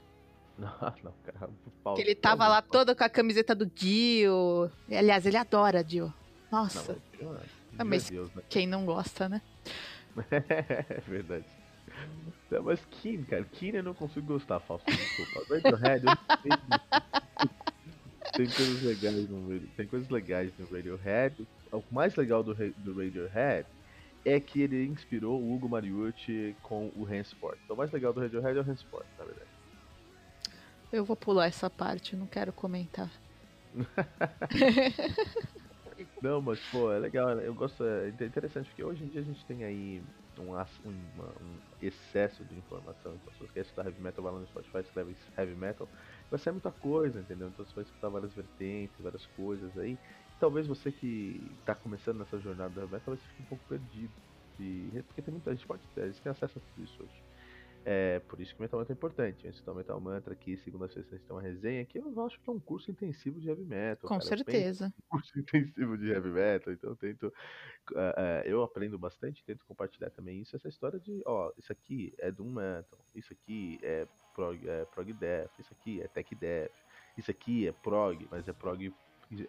[0.59, 0.69] Não,
[1.05, 1.51] não, cara.
[1.95, 4.69] Que ele tava lá todo com a camiseta do Dio.
[4.91, 6.13] Aliás, ele adora Dio.
[6.51, 6.97] Nossa.
[7.21, 8.43] Não, mas, ah, mas Deus, né?
[8.49, 9.41] quem não gosta, né?
[10.33, 11.45] é verdade.
[12.51, 14.91] Não, mas Kine, cara, Kine eu não consigo gostar, Fausto.
[14.91, 15.55] Desculpa.
[15.55, 16.59] Radiohead, eu
[18.35, 21.47] tem coisas legais no tem coisas legais no Radiohead.
[21.71, 23.65] O mais legal do, do Radiohead
[24.25, 27.59] é que ele inspirou o Hugo Mariucci com o Hansport.
[27.65, 29.51] Então o mais legal do Radiohead é o Hansport, na verdade.
[30.93, 33.11] Eu vou pular essa parte, não quero comentar.
[36.23, 39.45] não, mas pô, é legal, eu gosto, é interessante porque hoje em dia a gente
[39.45, 40.03] tem aí
[40.39, 40.67] um, uma,
[41.41, 43.15] um excesso de informação.
[43.15, 45.89] Então, se você quer estudar heavy metal, vai lá no Spotify, escreve heavy metal,
[46.31, 47.49] vai ser muita coisa, entendeu?
[47.49, 49.99] Então você vai escutar várias vertentes, várias coisas aí.
[50.39, 54.13] Talvez você que está começando nessa jornada do metal, talvez fique um pouco perdido.
[54.59, 57.23] E, porque tem muita gente pode ter, a gente tem acesso a tudo isso hoje.
[57.85, 59.49] É por isso que o Metal Mantra é importante.
[59.49, 62.51] Antes do Metal Mantra aqui, segunda-feira, a gente tem uma resenha que eu acho que
[62.51, 64.09] é um curso intensivo de heavy metal.
[64.09, 64.21] Com cara.
[64.21, 64.93] certeza.
[64.99, 67.33] Um curso intensivo de heavy metal, então eu tento.
[67.93, 72.13] Uh, uh, eu aprendo bastante, tento compartilhar também isso, essa história de, ó, isso aqui
[72.19, 76.75] é Doom Metal, isso aqui é prog, é prog Death, isso aqui é Tech Death,
[77.17, 78.93] isso aqui é prog, mas é prog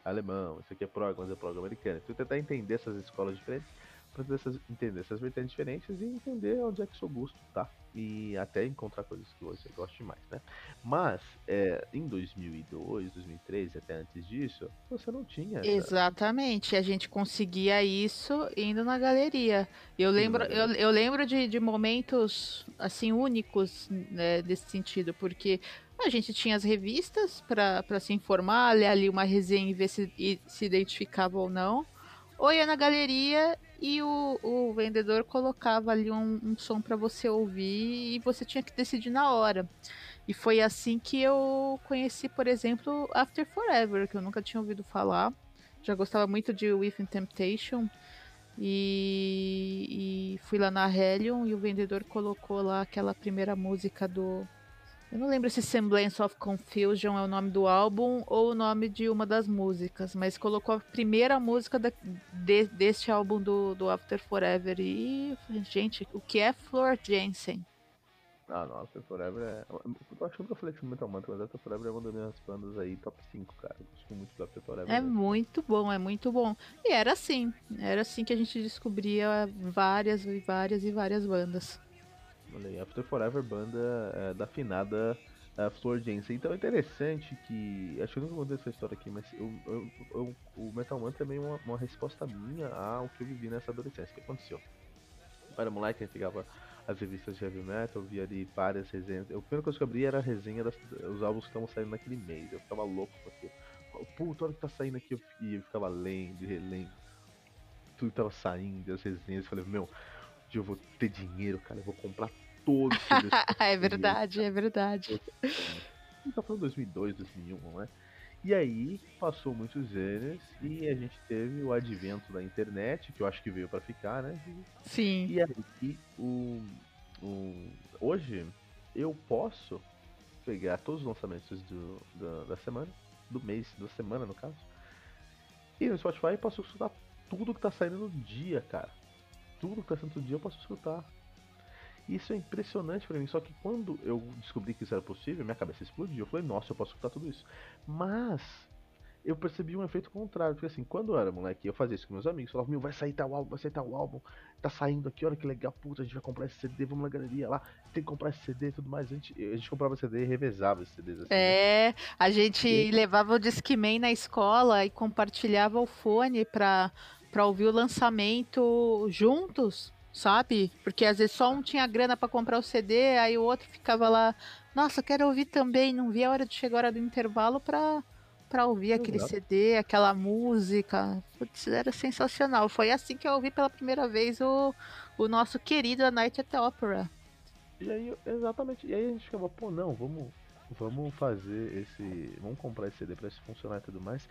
[0.04, 2.00] alemão, isso aqui é prog, mas é prog americano.
[2.04, 3.70] Então tentar entender essas escolas diferentes
[4.14, 4.26] para
[4.70, 7.70] entender essas vertentes diferentes e entender onde é que seu gosto tá.
[7.96, 10.40] E até encontrar coisas que você goste mais, né?
[10.84, 15.62] Mas é, em 2002, 2003, até antes disso, você não tinha.
[15.66, 19.68] Exatamente, a gente conseguia isso indo na galeria.
[19.98, 25.60] Eu lembro, eu, eu lembro de, de momentos assim únicos né, desse sentido, porque
[26.04, 30.40] a gente tinha as revistas para se informar, ler ali uma resenha e ver se
[30.46, 31.86] se identificava ou não.
[32.38, 37.28] Ou ia na galeria e o, o vendedor colocava ali um, um som para você
[37.28, 39.68] ouvir e você tinha que decidir na hora.
[40.28, 44.84] E foi assim que eu conheci, por exemplo, After Forever, que eu nunca tinha ouvido
[44.84, 45.34] falar.
[45.82, 47.90] Já gostava muito de Within Temptation.
[48.58, 54.46] E, e fui lá na Hellion e o vendedor colocou lá aquela primeira música do,
[55.12, 58.88] eu não lembro se Semblance of Confusion é o nome do álbum ou o nome
[58.88, 61.92] de uma das músicas, mas colocou a primeira música da,
[62.32, 64.80] de, deste álbum do, do After Forever.
[64.80, 67.66] E, gente, o que é Flor Jensen?
[68.48, 69.66] Ah, não, After Forever é.
[69.70, 72.40] Eu acho que eu falei que Metal Mantra, mas After Forever é uma das minhas
[72.48, 73.76] bandas aí, top 5, cara.
[73.80, 74.94] Eu gosto muito do After Forever.
[74.94, 76.56] É muito bom, é muito bom.
[76.84, 81.80] E era assim, era assim que a gente descobria várias e várias e várias bandas.
[82.54, 85.18] Olha After Forever, banda é, da afinada
[85.58, 86.36] uh, Flor Jensen.
[86.36, 88.00] Então é interessante que.
[88.02, 91.12] Acho que eu nunca contei essa história aqui, mas eu, eu, eu, o Metal Man
[91.12, 94.12] também é uma, uma resposta minha ao que eu vivi nessa adolescência.
[94.12, 94.60] O que aconteceu?
[95.56, 96.46] Eu era moleque, eu pegava
[96.88, 99.30] as revistas de heavy metal, via ali várias resenhas.
[99.30, 102.18] A primeira coisa que eu abri era a resenha dos álbuns que estavam saindo naquele
[102.18, 102.52] mês.
[102.52, 103.52] Eu ficava louco porque,
[104.16, 105.16] puta, olha o que tá saindo aqui.
[105.40, 106.92] E eu ficava lendo e relendo.
[107.98, 109.44] Tudo tava saindo, as resenhas.
[109.44, 109.88] Eu falei, meu,
[110.58, 112.30] eu vou ter dinheiro, cara, eu vou comprar
[112.66, 112.98] todos.
[113.60, 115.22] é verdade, é verdade.
[116.34, 117.88] Tá falando 2002, 2001, não é?
[118.44, 123.28] E aí, passou muitos anos e a gente teve o advento da internet, que eu
[123.28, 124.40] acho que veio para ficar, né?
[124.84, 125.28] Sim.
[125.28, 126.62] E aí, o,
[127.22, 128.46] o, hoje,
[128.96, 129.82] eu posso
[130.46, 132.88] pegar todos os lançamentos do, do, da semana,
[133.30, 134.56] do mês, da semana no caso,
[135.80, 136.92] e no Spotify posso escutar
[137.30, 138.90] tudo que tá saindo no dia, cara
[139.60, 141.04] tudo que tá sendo todo dia eu posso escutar.
[142.08, 143.28] Isso é impressionante para mim.
[143.28, 146.20] Só que quando eu descobri que isso era possível, minha cabeça explodiu.
[146.20, 147.46] Eu falei, nossa, eu posso escutar tudo isso.
[147.88, 148.42] Mas
[149.24, 150.56] eu percebi um efeito contrário.
[150.56, 152.52] Porque assim, quando eu era moleque, eu fazia isso com meus amigos.
[152.52, 154.20] Falava, meu, vai sair tal álbum, vai sair tal álbum.
[154.62, 157.10] Tá saindo aqui, olha que legal, puta, a gente vai comprar esse CD, vamos na
[157.10, 157.62] galeria lá.
[157.94, 159.12] Tem que comprar esse CD e tudo mais.
[159.12, 161.30] A gente, a gente comprava CD e revezava esses CDs assim.
[161.30, 161.38] Né?
[161.38, 162.92] É, a gente e...
[162.92, 166.92] levava o Discman na escola e compartilhava o fone pra
[167.32, 170.72] para ouvir o lançamento juntos, sabe?
[170.84, 174.10] Porque às vezes só um tinha grana para comprar o CD, aí o outro ficava
[174.10, 174.36] lá,
[174.76, 178.04] nossa, quero ouvir também, não vi a hora de chegar a hora do intervalo para
[178.50, 179.32] para ouvir aquele Exato.
[179.32, 181.24] CD, aquela música.
[181.38, 182.68] Putz, era sensacional.
[182.68, 184.74] Foi assim que eu ouvi pela primeira vez o,
[185.20, 187.08] o nosso querido A Night at the Opera.
[187.80, 188.88] E aí, exatamente.
[188.88, 190.30] E aí a gente ficava, pô, não, vamos
[190.78, 192.38] vamos fazer esse.
[192.42, 194.28] Vamos comprar esse CD pra isso funcionar e tudo mais.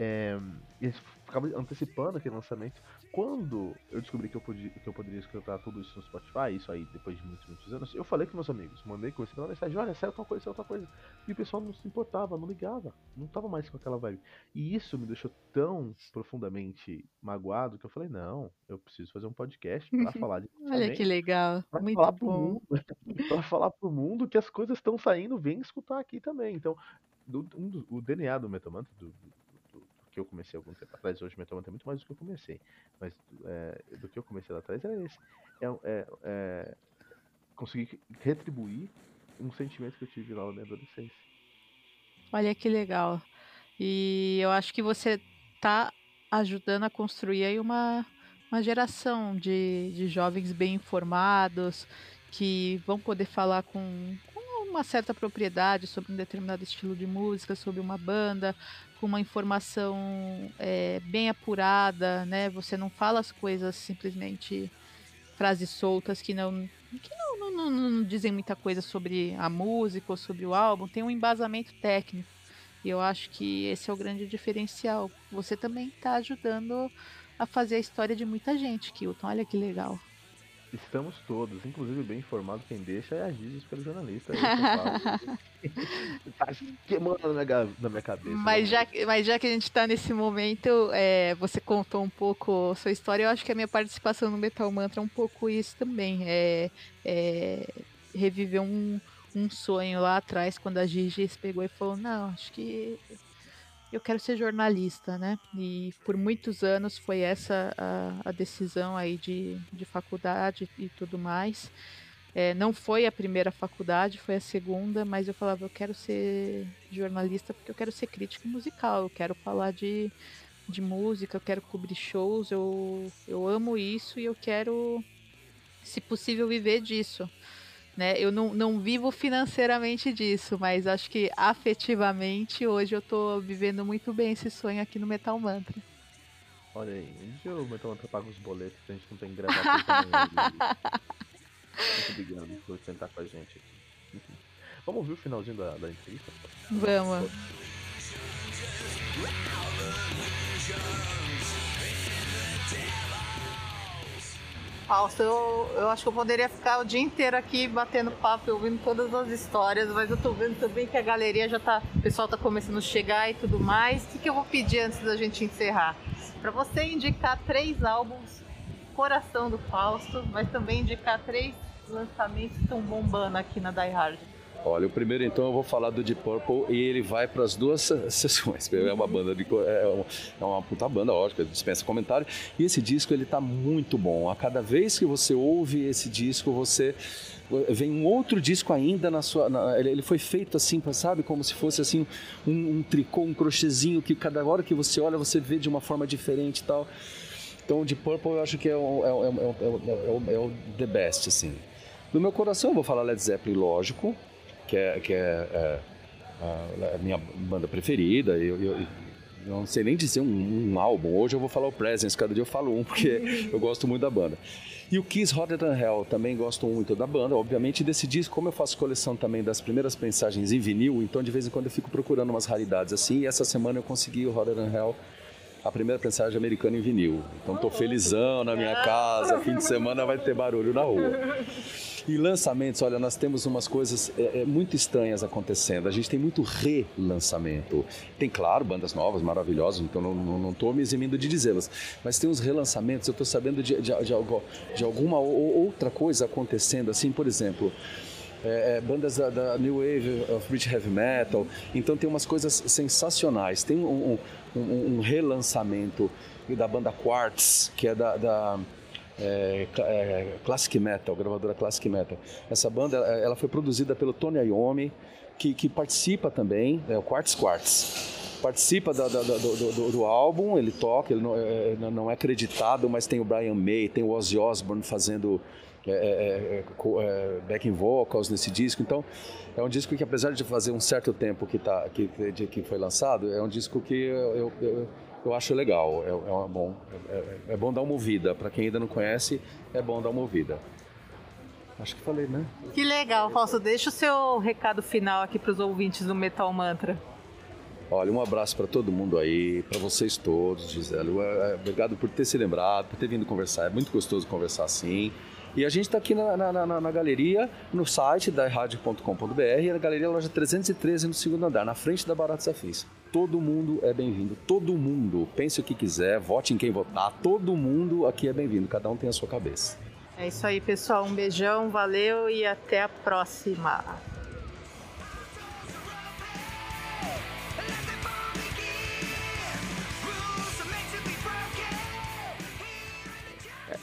[0.00, 0.38] É,
[0.80, 2.80] e a gente ficava antecipando aquele lançamento.
[3.10, 6.70] Quando eu descobri que eu, podia, que eu poderia escutar tudo isso no Spotify, isso
[6.70, 9.76] aí depois de muitos, muitos anos, eu falei com meus amigos, mandei com pela mensagem,
[9.76, 10.88] olha, saiu tal coisa, saiu tal coisa.
[11.26, 14.22] E o pessoal não se importava, não ligava, não tava mais com aquela vibe.
[14.54, 19.32] E isso me deixou tão profundamente magoado que eu falei, não, eu preciso fazer um
[19.32, 22.18] podcast pra falar de Olha que legal, pra muito falar bom.
[22.18, 22.62] pro mundo,
[23.28, 26.54] pra falar pro mundo que as coisas estão saindo, vem escutar aqui também.
[26.54, 26.76] Então,
[27.26, 28.58] do, um o DNA do do-
[28.98, 29.12] do
[30.18, 32.16] que eu comecei algum tempo atrás, hoje o Metamantra é muito mais do que eu
[32.16, 32.60] comecei,
[33.00, 33.14] mas
[33.44, 35.18] é, do que eu comecei lá atrás era esse.
[35.60, 36.74] É, é, é
[37.54, 38.90] conseguir retribuir
[39.40, 41.16] um sentimento que eu tive lá na adolescência.
[42.32, 43.22] Olha que legal.
[43.78, 45.20] E eu acho que você
[45.60, 45.92] tá
[46.30, 48.04] ajudando a construir aí uma,
[48.50, 51.86] uma geração de, de jovens bem informados,
[52.32, 54.16] que vão poder falar com
[54.68, 58.54] uma certa propriedade sobre um determinado estilo de música, sobre uma banda,
[59.00, 59.96] com uma informação
[60.58, 62.50] é, bem apurada, né?
[62.50, 64.70] Você não fala as coisas simplesmente
[65.36, 70.06] frases soltas que não que não, não, não, não dizem muita coisa sobre a música
[70.08, 72.28] ou sobre o álbum, tem um embasamento técnico.
[72.84, 75.10] E eu acho que esse é o grande diferencial.
[75.30, 76.90] Você também está ajudando
[77.38, 79.26] a fazer a história de muita gente, Kilton.
[79.26, 79.98] Olha que legal.
[80.72, 84.34] Estamos todos, inclusive bem informado, quem deixa é a Gizes pelo jornalista.
[84.34, 84.36] é
[84.76, 85.28] falo.
[86.38, 86.46] tá
[86.86, 87.44] queimando na
[87.78, 88.36] na minha cabeça.
[88.36, 88.76] Mas né?
[88.76, 92.72] já, que- mas já que a gente está nesse momento, é, você contou um pouco
[92.72, 95.48] a sua história, eu acho que a minha participação no Metal Mantra é um pouco
[95.48, 96.20] isso também.
[96.26, 96.70] É,
[97.04, 97.66] é
[98.14, 99.00] reviver um,
[99.34, 102.98] um sonho lá atrás, quando a Gigi pegou e falou, não, acho que
[103.92, 105.38] eu quero ser jornalista, né?
[105.56, 111.18] E por muitos anos foi essa a, a decisão aí de, de faculdade e tudo
[111.18, 111.70] mais.
[112.34, 116.66] É, não foi a primeira faculdade, foi a segunda, mas eu falava, eu quero ser
[116.90, 120.12] jornalista porque eu quero ser crítico musical, eu quero falar de,
[120.68, 125.02] de música, eu quero cobrir shows, eu, eu amo isso e eu quero,
[125.82, 127.28] se possível, viver disso.
[127.98, 128.16] Né?
[128.16, 134.14] Eu não, não vivo financeiramente disso, mas acho que afetivamente hoje eu tô vivendo muito
[134.14, 135.74] bem esse sonho aqui no Metal Mantra.
[136.76, 139.50] Olha aí, um dia o Metal Mantra paga os boletos, a gente não tem também.
[141.74, 144.20] Muito obrigado por sentar com a gente aqui.
[144.86, 146.30] Vamos ouvir o finalzinho da, da entrevista?
[146.70, 147.32] Vamos.
[154.88, 158.50] Fausto, eu, eu acho que eu poderia ficar o dia inteiro aqui batendo papo e
[158.50, 161.82] ouvindo todas as histórias, mas eu tô vendo também que a galeria já tá.
[161.94, 164.02] O pessoal tá começando a chegar e tudo mais.
[164.04, 165.94] O que, que eu vou pedir antes da gente encerrar?
[166.40, 168.42] Para você indicar três álbuns,
[168.96, 171.54] Coração do Fausto, mas também indicar três
[171.86, 174.18] lançamentos que estão bombando aqui na Die Hard.
[174.64, 177.54] Olha, o primeiro então eu vou falar do Deep Purple e ele vai para as
[177.54, 178.70] duas se- sessões.
[178.72, 180.04] É uma banda de é uma,
[180.40, 182.26] é uma puta banda, lógico, dispensa comentário.
[182.58, 184.28] E esse disco ele tá muito bom.
[184.28, 186.94] A cada vez que você ouve esse disco, você
[187.70, 189.48] vem um outro disco ainda na sua.
[189.48, 192.06] na- ele, foi feito assim, sabe, como se fosse assim
[192.46, 195.80] um, um tricô, um crochêzinho que cada hora que você olha você vê de uma
[195.80, 196.86] forma diferente e tal.
[197.64, 200.22] Então, Deep Purple eu acho que é é o- é o- é o- é o-
[200.34, 201.54] é o the best, assim.
[202.12, 204.14] No meu coração eu vou falar Led Zeppelin, lógico,
[204.68, 205.78] que é, que é, é,
[206.42, 208.32] a, a minha banda preferida.
[208.36, 208.76] Eu, eu-
[209.46, 211.16] eu não sei nem dizer um, um álbum.
[211.16, 214.02] Hoje eu vou falar o Presence, cada dia eu falo um, porque eu gosto muito
[214.02, 214.36] da banda.
[214.92, 217.80] E o Kiss Hotter Than Hell, também gosto muito da banda, obviamente.
[217.80, 221.30] E desse disco, como eu faço coleção também das primeiras pensagens em vinil, então de
[221.30, 223.20] vez em quando eu fico procurando umas raridades assim.
[223.20, 224.94] E essa semana eu consegui o Hotter Than Hell
[225.68, 227.20] a primeira prensagem americana em vinil.
[227.42, 231.12] Então tô felizão na minha casa, fim de semana vai ter barulho na rua.
[232.08, 235.86] E lançamentos, olha, nós temos umas coisas é, é, muito estranhas acontecendo.
[235.88, 237.84] A gente tem muito relançamento.
[238.18, 241.70] Tem, claro, bandas novas, maravilhosas, então não, não, não tô me eximindo de dizê-las.
[242.02, 244.14] Mas tem uns relançamentos, eu tô sabendo de, de, de,
[244.76, 247.70] de alguma ou- outra coisa acontecendo, assim, por exemplo
[248.44, 251.44] é, é, bandas da, da New Wave of British Heavy Metal.
[251.74, 253.64] Então tem umas coisas sensacionais.
[253.64, 254.18] Tem um, um-
[254.56, 256.10] um- um relançamento
[256.48, 258.58] da banda Quartz, que é da, da,
[259.20, 262.16] é, é, Classic Metal, gravadora Classic Metal.
[262.50, 264.92] Essa banda ela foi produzida pelo Tony Iommi,
[265.38, 268.38] que, que participa também, é o Quartz Quartz.
[268.42, 269.38] Participa da- da- do,
[269.72, 273.54] do- do- álbum, ele toca, ele não é, não é acreditado, mas tem o Brian
[273.54, 275.40] May, tem o Ozzy Osbourne fazendo
[275.92, 276.64] é, é, é,
[277.02, 278.82] é, backing vocals nesse disco.
[278.82, 279.04] Então,
[279.56, 282.62] é um disco que, apesar de fazer um certo tempo que, tá, que, de- que
[282.62, 284.88] foi lançado, é um disco que eu, eu,
[285.26, 286.02] eu, acho legal.
[286.04, 286.74] É, é, bom,
[287.08, 288.34] é, é- bom dar uma ouvida.
[288.34, 289.40] Para quem ainda não conhece,
[289.74, 290.58] é bom dar uma ouvida.
[291.80, 292.44] Acho que falei, né?
[292.72, 293.60] Que legal, Fausto.
[293.60, 296.98] Deixa o seu recado final aqui para os ouvintes do Metal Mantra.
[297.90, 301.10] Olha, um abraço para todo mundo aí, para vocês todos, Gisele.
[301.54, 303.66] Obrigado por ter se lembrado, por ter vindo conversar.
[303.66, 305.10] É muito gostoso conversar assim.
[305.58, 309.78] E a gente está aqui na, na, na, na, galeria, no site da rádio.com.br, na
[309.78, 312.86] galeria loja 313 no segundo andar, na frente da Baratos Afins.
[313.12, 315.26] Todo mundo é bem-vindo, todo mundo.
[315.34, 318.96] Pense o que quiser, vote em quem votar, todo mundo aqui é bem-vindo, cada um
[318.96, 319.76] tem a sua cabeça.
[320.16, 321.04] É isso aí, pessoal.
[321.04, 323.84] Um beijão, valeu e até a próxima.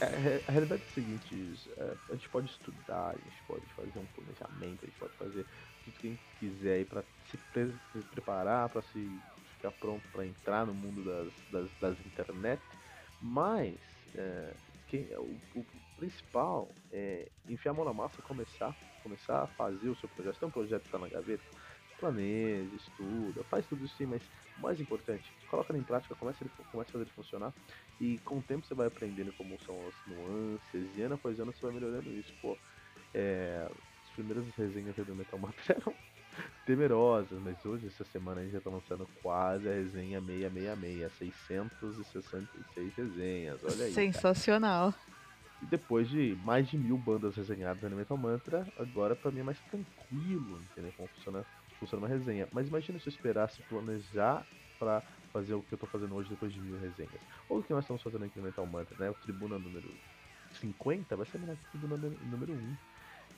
[0.02, 4.06] A realidade é a seguinte, é, a gente pode estudar, a gente pode fazer um
[4.08, 5.46] planejamento, a gente pode fazer
[5.84, 9.20] tudo que a gente quiser aí para se, pre se, preparar, para se
[9.56, 12.62] ficar pronto para entrar no mundo das, das, das internet,
[13.22, 13.76] mas
[14.16, 14.54] é,
[15.18, 15.66] o, o,
[15.98, 20.34] principal é enfiar a mão na massa começar, começar a fazer o seu projeto.
[20.34, 21.44] Se tem um projeto que está na gaveta,
[22.00, 26.52] planeja, estuda, faz tudo isso sim, mas o mais importante, coloca em prática, começa, ele,
[26.72, 27.54] começa a fazer ele funcionar
[28.00, 31.52] e com o tempo você vai aprendendo como são as nuances e ano após ano
[31.52, 32.34] você vai melhorando isso.
[32.42, 32.58] Pô,
[33.14, 33.68] é,
[34.04, 35.94] as primeiras resenhas do Metal Mantra eram
[36.66, 42.94] temerosas, mas hoje, essa semana, a gente já está lançando quase a resenha 666, 666
[42.96, 43.94] resenhas, olha aí.
[43.94, 44.92] Sensacional.
[44.92, 45.16] Cara.
[45.62, 49.44] E depois de mais de mil bandas resenhadas no Metal Mantra, agora para mim é
[49.44, 51.46] mais tranquilo entender como funciona,
[51.86, 52.48] funciona uma resenha.
[52.52, 54.46] Mas imagina se eu esperasse planejar
[54.78, 57.22] para fazer o que eu tô fazendo hoje depois de mil resenhas.
[57.48, 59.10] Ou o que nós estamos fazendo aqui no Metal Mantra, né?
[59.10, 59.90] O Tribuna número
[60.60, 61.98] 50 vai ser a Tribuna
[62.32, 62.76] número 1.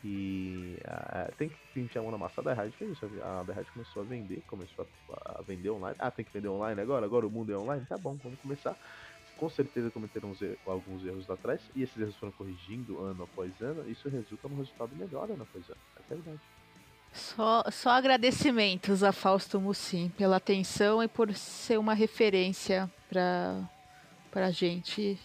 [0.03, 3.05] E uh, tem que enfiar a mão na massa da Hard fez isso.
[3.23, 5.95] A da Hard começou a vender, começou a, a, vender online.
[5.99, 7.05] Ah, tem que vender online agora?
[7.05, 7.85] Agora o mundo é online?
[7.85, 8.77] Tá bom, vamos começar
[9.37, 13.61] com certeza cometeram er alguns erros lá atrás, e esses erros foram corrigindo ano após
[13.61, 15.79] ano, isso resulta num resultado melhor ano após ano.
[15.95, 16.41] É verdade.
[17.17, 23.67] Só, só agradecimentos a Fausto Mussim pela atenção e por ser uma referência para
[24.35, 25.19] a gente.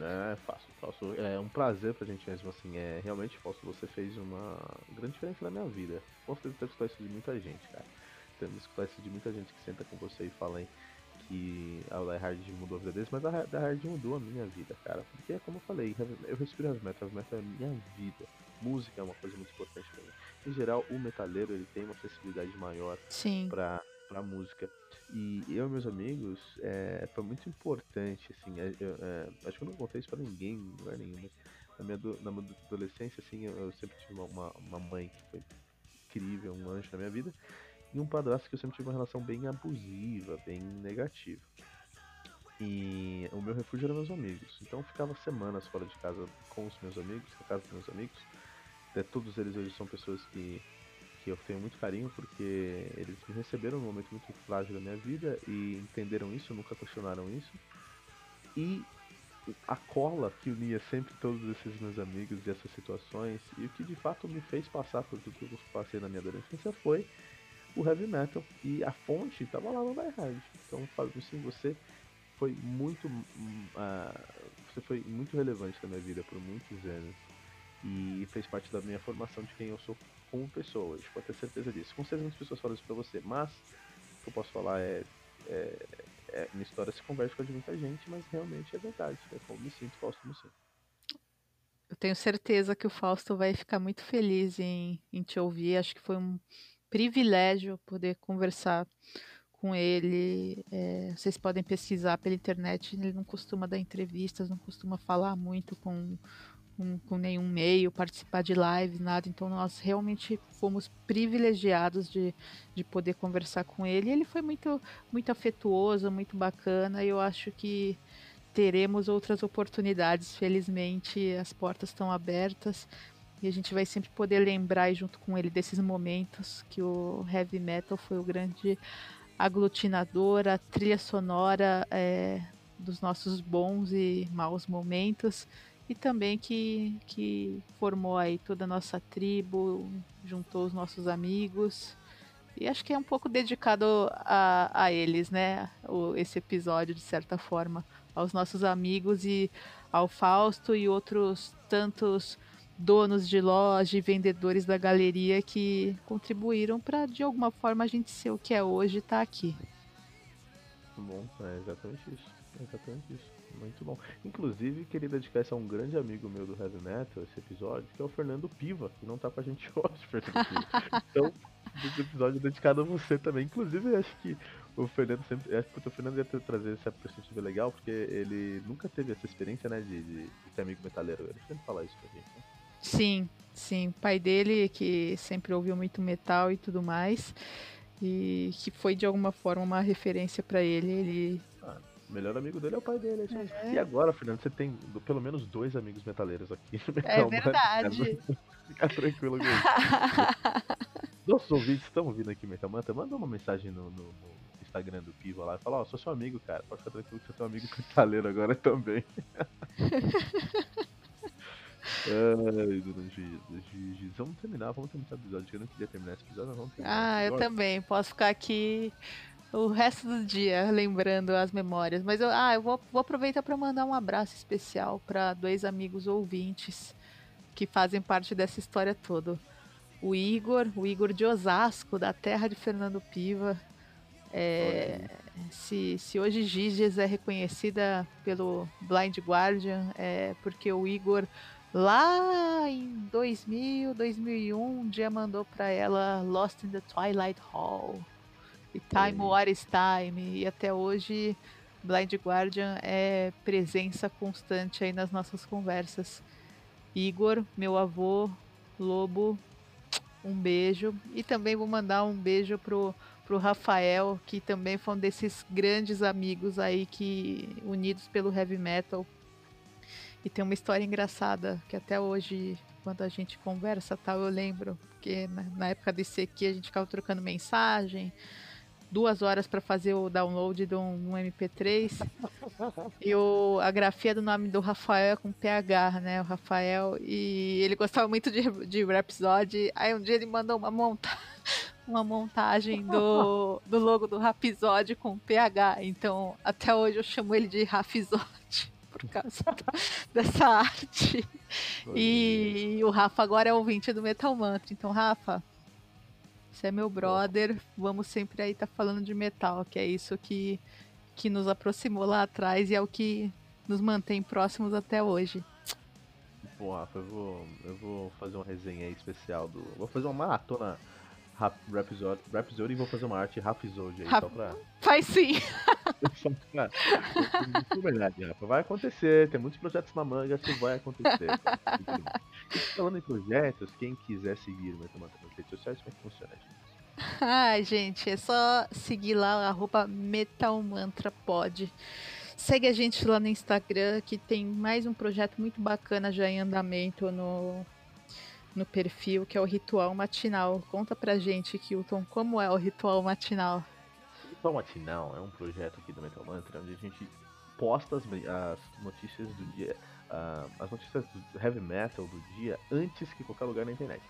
[0.00, 1.14] É, fácil, Fausto.
[1.20, 2.76] É um prazer pra gente mesmo, assim.
[2.76, 4.56] É, realmente, Fausto, você fez uma
[4.90, 6.00] grande diferença na minha vida.
[6.24, 7.84] Com certeza teve escutar isso de muita gente, cara.
[8.38, 10.68] Teve escutar isso de muita gente que senta com você e fala em
[11.26, 14.46] que a Die Hard mudou a vida deles, mas a Die Hard mudou a minha
[14.46, 15.04] vida, cara.
[15.10, 15.96] Porque como eu falei,
[16.28, 18.24] eu respiro heavy metal, heavy metal é a minha vida.
[18.60, 20.10] Música é uma coisa muito importante pra mim.
[20.46, 23.48] Em geral, o metaleiro ele tem uma sensibilidade maior Sim.
[23.48, 24.68] pra, pra música.
[25.10, 29.68] E eu e meus amigos, é, foi muito importante, assim, é, é, acho que eu
[29.68, 31.32] não contei isso pra ninguém, em lugar nenhum, mas
[31.78, 35.42] na minha, na minha adolescência, assim, eu, eu sempre tive uma, uma mãe que foi
[36.04, 37.32] incrível, um anjo na minha vida
[37.92, 41.40] e um padrasto que eu sempre tive uma relação bem abusiva, bem negativa.
[42.60, 44.58] E o meu refúgio eram meus amigos.
[44.62, 47.88] Então eu ficava semanas fora de casa com os meus amigos, na casa dos meus
[47.88, 48.18] amigos.
[48.98, 50.60] Até todos eles hoje são pessoas que,
[51.22, 54.96] que eu tenho muito carinho porque eles me receberam num momento muito frágil da minha
[54.96, 57.52] vida e entenderam isso, nunca questionaram isso.
[58.56, 58.84] E
[59.68, 63.84] a cola que unia sempre todos esses meus amigos e essas situações e o que
[63.84, 67.06] de fato me fez passar por tudo que eu passei na minha adolescência foi
[67.76, 68.42] o heavy metal.
[68.64, 70.42] E a fonte estava lá no Die Hard.
[70.66, 71.76] Então, Fábio, assim, você
[72.36, 73.06] foi muito.
[73.06, 74.24] Uh,
[74.74, 77.27] você foi muito relevante na minha vida por muitos anos.
[77.84, 79.96] E fez parte da minha formação de quem eu sou
[80.30, 80.94] como pessoa.
[80.94, 81.94] A gente pode ter certeza disso.
[81.94, 85.02] Com certeza muitas pessoas falam isso pra você, mas o que eu posso falar é.
[85.48, 85.86] é,
[86.30, 89.18] é minha história se converte com a de muita gente, mas realmente é verdade.
[89.32, 90.52] É como me sinto, Fausto me sinto.
[91.88, 95.78] Eu tenho certeza que o Fausto vai ficar muito feliz em, em te ouvir.
[95.78, 96.38] Acho que foi um
[96.90, 98.86] privilégio poder conversar
[99.52, 100.64] com ele.
[100.70, 102.94] É, vocês podem pesquisar pela internet.
[102.94, 106.18] Ele não costuma dar entrevistas, não costuma falar muito com,
[106.78, 109.28] com, com, nenhum meio, participar de lives, nada.
[109.28, 112.32] Então nós realmente fomos privilegiados de,
[112.72, 114.08] de poder conversar com ele.
[114.08, 117.02] Ele foi muito, muito afetuoso, muito bacana.
[117.04, 117.98] E eu acho que
[118.54, 120.36] teremos outras oportunidades.
[120.36, 122.88] Felizmente as portas estão abertas.
[123.42, 127.58] E a gente vai sempre poder lembrar junto com ele desses momentos que o heavy
[127.58, 128.78] metal foi o grande
[129.36, 132.40] aglutinador, a trilha sonora é,
[132.78, 135.46] dos nossos bons e maus momentos
[135.88, 139.90] e também que, que formou aí toda a nossa tribo,
[140.24, 141.96] juntou os nossos amigos.
[142.56, 145.70] E acho que é um pouco dedicado a, a eles, né?
[145.88, 147.84] O, esse episódio, de certa forma,
[148.14, 149.50] aos nossos amigos e
[149.90, 152.38] ao Fausto e outros tantos
[152.76, 158.10] donos de loja e vendedores da galeria que contribuíram para de alguma forma a gente
[158.10, 159.56] ser o que é hoje e estar tá aqui.
[160.96, 162.30] Bom, é exatamente isso.
[162.58, 163.37] É exatamente isso.
[163.58, 163.98] Muito bom.
[164.24, 168.00] Inclusive, queria dedicar isso a um grande amigo meu do Heavy Metal, esse episódio, que
[168.00, 171.02] é o Fernando Piva, que não tá com a gente hoje, Fernando Piva.
[171.10, 171.32] Então,
[171.84, 173.44] esse episódio é dedicado a você também.
[173.44, 174.36] Inclusive, acho que
[174.76, 175.54] o Fernando sempre.
[175.56, 179.68] Acho que o Fernando ia trazer essa perspectiva legal, porque ele nunca teve essa experiência,
[179.68, 181.24] né, de, de, de ser amigo metaleiro.
[181.24, 182.42] Ele sempre fala isso pra gente, né?
[182.80, 183.92] Sim, sim.
[184.00, 187.34] Pai dele, que sempre ouviu muito metal e tudo mais.
[188.00, 190.90] E que foi de alguma forma uma referência para ele.
[190.90, 191.42] Ele
[192.08, 193.28] o melhor amigo dele é o pai dele.
[193.62, 193.72] É.
[193.72, 196.80] E agora, Fernando, você tem pelo menos dois amigos metaleiros aqui.
[197.04, 198.18] É verdade.
[198.66, 200.88] Fica tranquilo com isso.
[201.26, 205.12] Nossos ouvintes estão ouvindo aqui Metal Manta, manda uma mensagem no, no, no Instagram do
[205.12, 206.62] Piva lá e fala, ó, oh, sou seu amigo, cara.
[206.66, 209.04] Pode ficar tranquilo que você é um amigo metaleiro agora também.
[212.06, 215.46] Ai, dona Gigi, Vamos terminar, vamos terminar o episódio.
[215.54, 217.16] Eu não queria terminar esse episódio, mas vamos terminar.
[217.16, 217.82] Ah, eu também.
[217.82, 218.92] Posso ficar aqui
[219.52, 222.02] o resto do dia lembrando as memórias.
[222.02, 226.06] Mas eu, ah, eu vou, vou aproveitar para mandar um abraço especial para dois amigos
[226.06, 226.94] ouvintes
[227.54, 229.38] que fazem parte dessa história toda.
[230.00, 233.58] O Igor, o Igor de Osasco, da terra de Fernando Piva.
[234.32, 235.08] É,
[235.50, 241.26] se, se hoje Giges é reconhecida pelo Blind Guardian, é porque o Igor
[241.72, 247.98] lá em 2000, 2001, um dia mandou para ela Lost in the Twilight Hall
[248.74, 250.38] e Time What is Time.
[250.38, 251.36] E até hoje
[251.82, 256.22] Blind Guardian é presença constante aí nas nossas conversas.
[256.94, 258.30] Igor, meu avô,
[258.78, 259.38] Lobo,
[260.24, 260.94] um beijo.
[261.14, 262.94] E também vou mandar um beijo pro,
[263.24, 269.06] pro Rafael, que também foi um desses grandes amigos aí que unidos pelo heavy metal.
[270.24, 274.76] E tem uma história engraçada que até hoje, quando a gente conversa tal, eu lembro.
[274.90, 278.12] Porque na, na época desse aqui a gente ficava trocando mensagem
[278.90, 282.06] duas horas para fazer o download de um, um MP3.
[283.00, 286.20] e o, a grafia do nome do Rafael é com PH, né?
[286.20, 286.96] O Rafael.
[287.00, 289.70] E ele gostava muito de, de Rhapsody.
[289.74, 291.08] Aí um dia ele mandou uma, monta
[291.86, 295.78] uma montagem do, do logo do Rhapsody com PH.
[295.80, 298.72] Então, até hoje eu chamo ele de Rhapsody.
[298.90, 299.44] Por causa
[300.12, 301.24] dessa arte.
[301.94, 304.72] E o Rafa agora é ouvinte do Metal Mantra.
[304.72, 305.42] Então, Rafa,
[306.58, 310.18] você é meu brother, vamos sempre aí estar tá falando de metal, que é isso
[310.18, 310.58] que,
[311.14, 313.32] que nos aproximou lá atrás e é o que
[313.68, 315.44] nos mantém próximos até hoje.
[316.58, 319.62] Bom, Rafa, eu vou, eu vou fazer uma resenha aí especial do.
[319.76, 320.76] Vou fazer uma maratona
[321.38, 324.22] Rhapsody, Rhapsody e vou fazer uma arte Rhapsody aí, Rap...
[324.22, 324.56] só pra.
[324.80, 325.34] Faz sim!
[326.16, 326.68] só pra.
[327.80, 328.46] verdade, Rafa.
[328.46, 331.28] Vai acontecer, tem muitos projetos na manga, isso vai acontecer.
[332.54, 336.02] e falando em projetos, quem quiser seguir o Metamanta nas redes sociais, como é que
[336.02, 336.68] funciona, gente?
[337.20, 341.72] Ai, gente, é só seguir lá, arroba metalmantrapod.
[342.36, 346.40] Segue a gente lá no Instagram, que tem mais um projeto muito bacana já em
[346.40, 347.64] andamento no,
[348.54, 350.62] no perfil, que é o Ritual Matinal.
[350.70, 353.64] Conta pra gente, Kilton, como é o Ritual Matinal?
[354.24, 357.08] O Ritual Matinal é um projeto aqui do Metal Mantra, onde a gente
[357.58, 359.76] posta as, as notícias do dia,
[360.10, 364.02] uh, as notícias do heavy metal do dia antes que qualquer lugar na internet.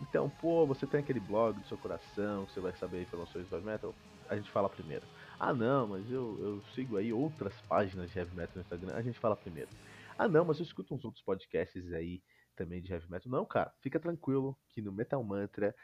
[0.00, 3.54] Então, pô, você tem aquele blog do seu coração, que você vai saber informações do
[3.54, 3.94] heavy metal,
[4.28, 5.06] a gente fala primeiro.
[5.38, 9.02] Ah não, mas eu, eu sigo aí outras páginas de heavy metal no Instagram, a
[9.02, 9.70] gente fala primeiro.
[10.18, 12.20] Ah não, mas eu escuto uns outros podcasts aí
[12.56, 13.30] também de heavy metal.
[13.30, 15.74] Não, cara, fica tranquilo que no Metal Mantra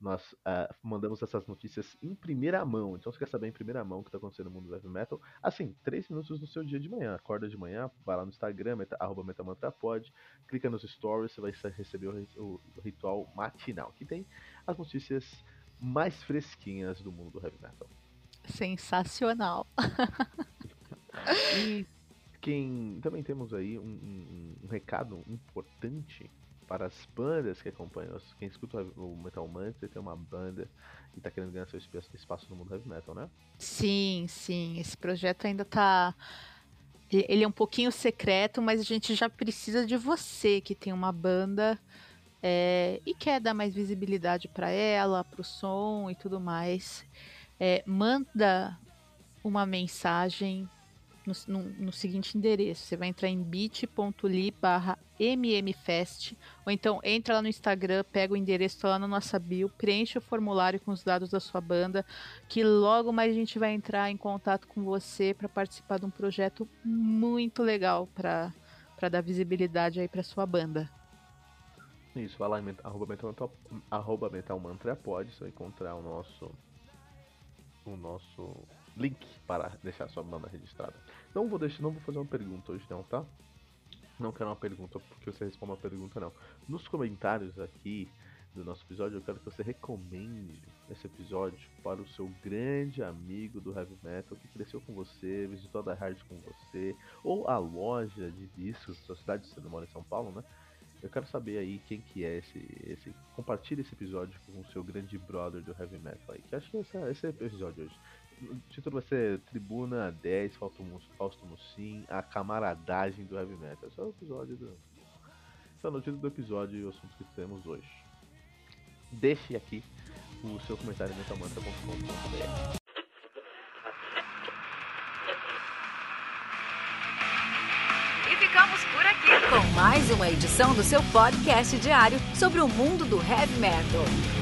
[0.00, 2.96] nós uh, mandamos essas notícias em primeira mão.
[2.96, 4.88] Então, você quer saber em primeira mão o que está acontecendo no mundo do heavy
[4.88, 5.20] metal?
[5.40, 7.14] Assim, três minutos no seu dia de manhã.
[7.14, 10.12] Acorda de manhã, vai lá no Instagram, meta, arroba metamantrapod,
[10.48, 14.26] clica nos stories, você vai receber o, o, o, ritual matinal, que tem
[14.66, 15.44] as notícias
[15.78, 17.88] mais fresquinhas do mundo do heavy metal.
[18.44, 19.68] Sensacional!
[21.56, 21.86] e
[22.42, 26.28] quem também temos aí um, um, um recado importante
[26.66, 30.68] para as bandas que acompanham, quem escuta o Metal Mantra tem uma banda
[31.14, 31.78] e está querendo ganhar seu
[32.14, 33.28] espaço no mundo heavy metal, né?
[33.58, 34.78] Sim, sim.
[34.78, 36.14] Esse projeto ainda está
[37.12, 41.12] ele é um pouquinho secreto, mas a gente já precisa de você que tem uma
[41.12, 41.78] banda
[42.42, 47.04] é, e quer dar mais visibilidade para ela, para o som e tudo mais.
[47.60, 48.78] É, manda
[49.44, 50.66] uma mensagem
[51.26, 52.82] no, no, no, seguinte endereço.
[52.84, 56.36] Você vai entrar em bit.ly barra mmfest,
[56.66, 60.18] ou então entra lá no Instagram, pega o endereço tá lá na nossa bio, preenche
[60.18, 62.04] o formulário com os dados da sua banda,
[62.48, 66.10] que logo mais a gente vai entrar em contato com você para participar de um
[66.10, 68.52] projeto muito legal para
[69.08, 70.90] dar visibilidade aí para sua banda.
[72.14, 73.52] Isso, vai lá em arroba, metal,
[73.90, 76.50] arroba metalmantrapod, você vai encontrar o nosso
[77.84, 78.54] o nosso
[78.96, 80.94] link para deixar sua banda registrada.
[81.34, 83.24] Não vou deixar, não vou fazer uma pergunta hoje não, tá?
[84.18, 86.32] Não quero uma pergunta porque você responda uma pergunta não.
[86.68, 88.08] Nos comentários aqui
[88.54, 90.60] do nosso episódio, eu quero que você recomende
[90.90, 95.80] esse episódio para o seu grande amigo do heavy metal que cresceu com você, visitou
[95.80, 96.94] a Die Hard com você,
[97.24, 100.44] ou a loja de discos da sua cidade, você não mora em São Paulo, né?
[101.02, 102.64] Eu quero saber aí quem que é esse.
[102.86, 106.40] esse compartilhe esse episódio com o seu grande brother do heavy metal aí.
[106.42, 107.98] Que acho que esse, é, esse é episódio hoje.
[108.42, 113.88] O título vai ser Tribuna 10, Fausto, Mussim, a camaradagem do heavy metal.
[113.88, 114.76] Esse é o episódio do.
[115.76, 117.88] Esse é o título do episódio e o assunto que temos hoje.
[119.12, 119.82] Deixe aqui
[120.42, 122.82] o seu comentário em metalmantra.com.br.
[128.52, 133.16] ficamos por aqui com mais uma edição do seu podcast diário sobre o mundo do
[133.16, 134.41] heavy metal.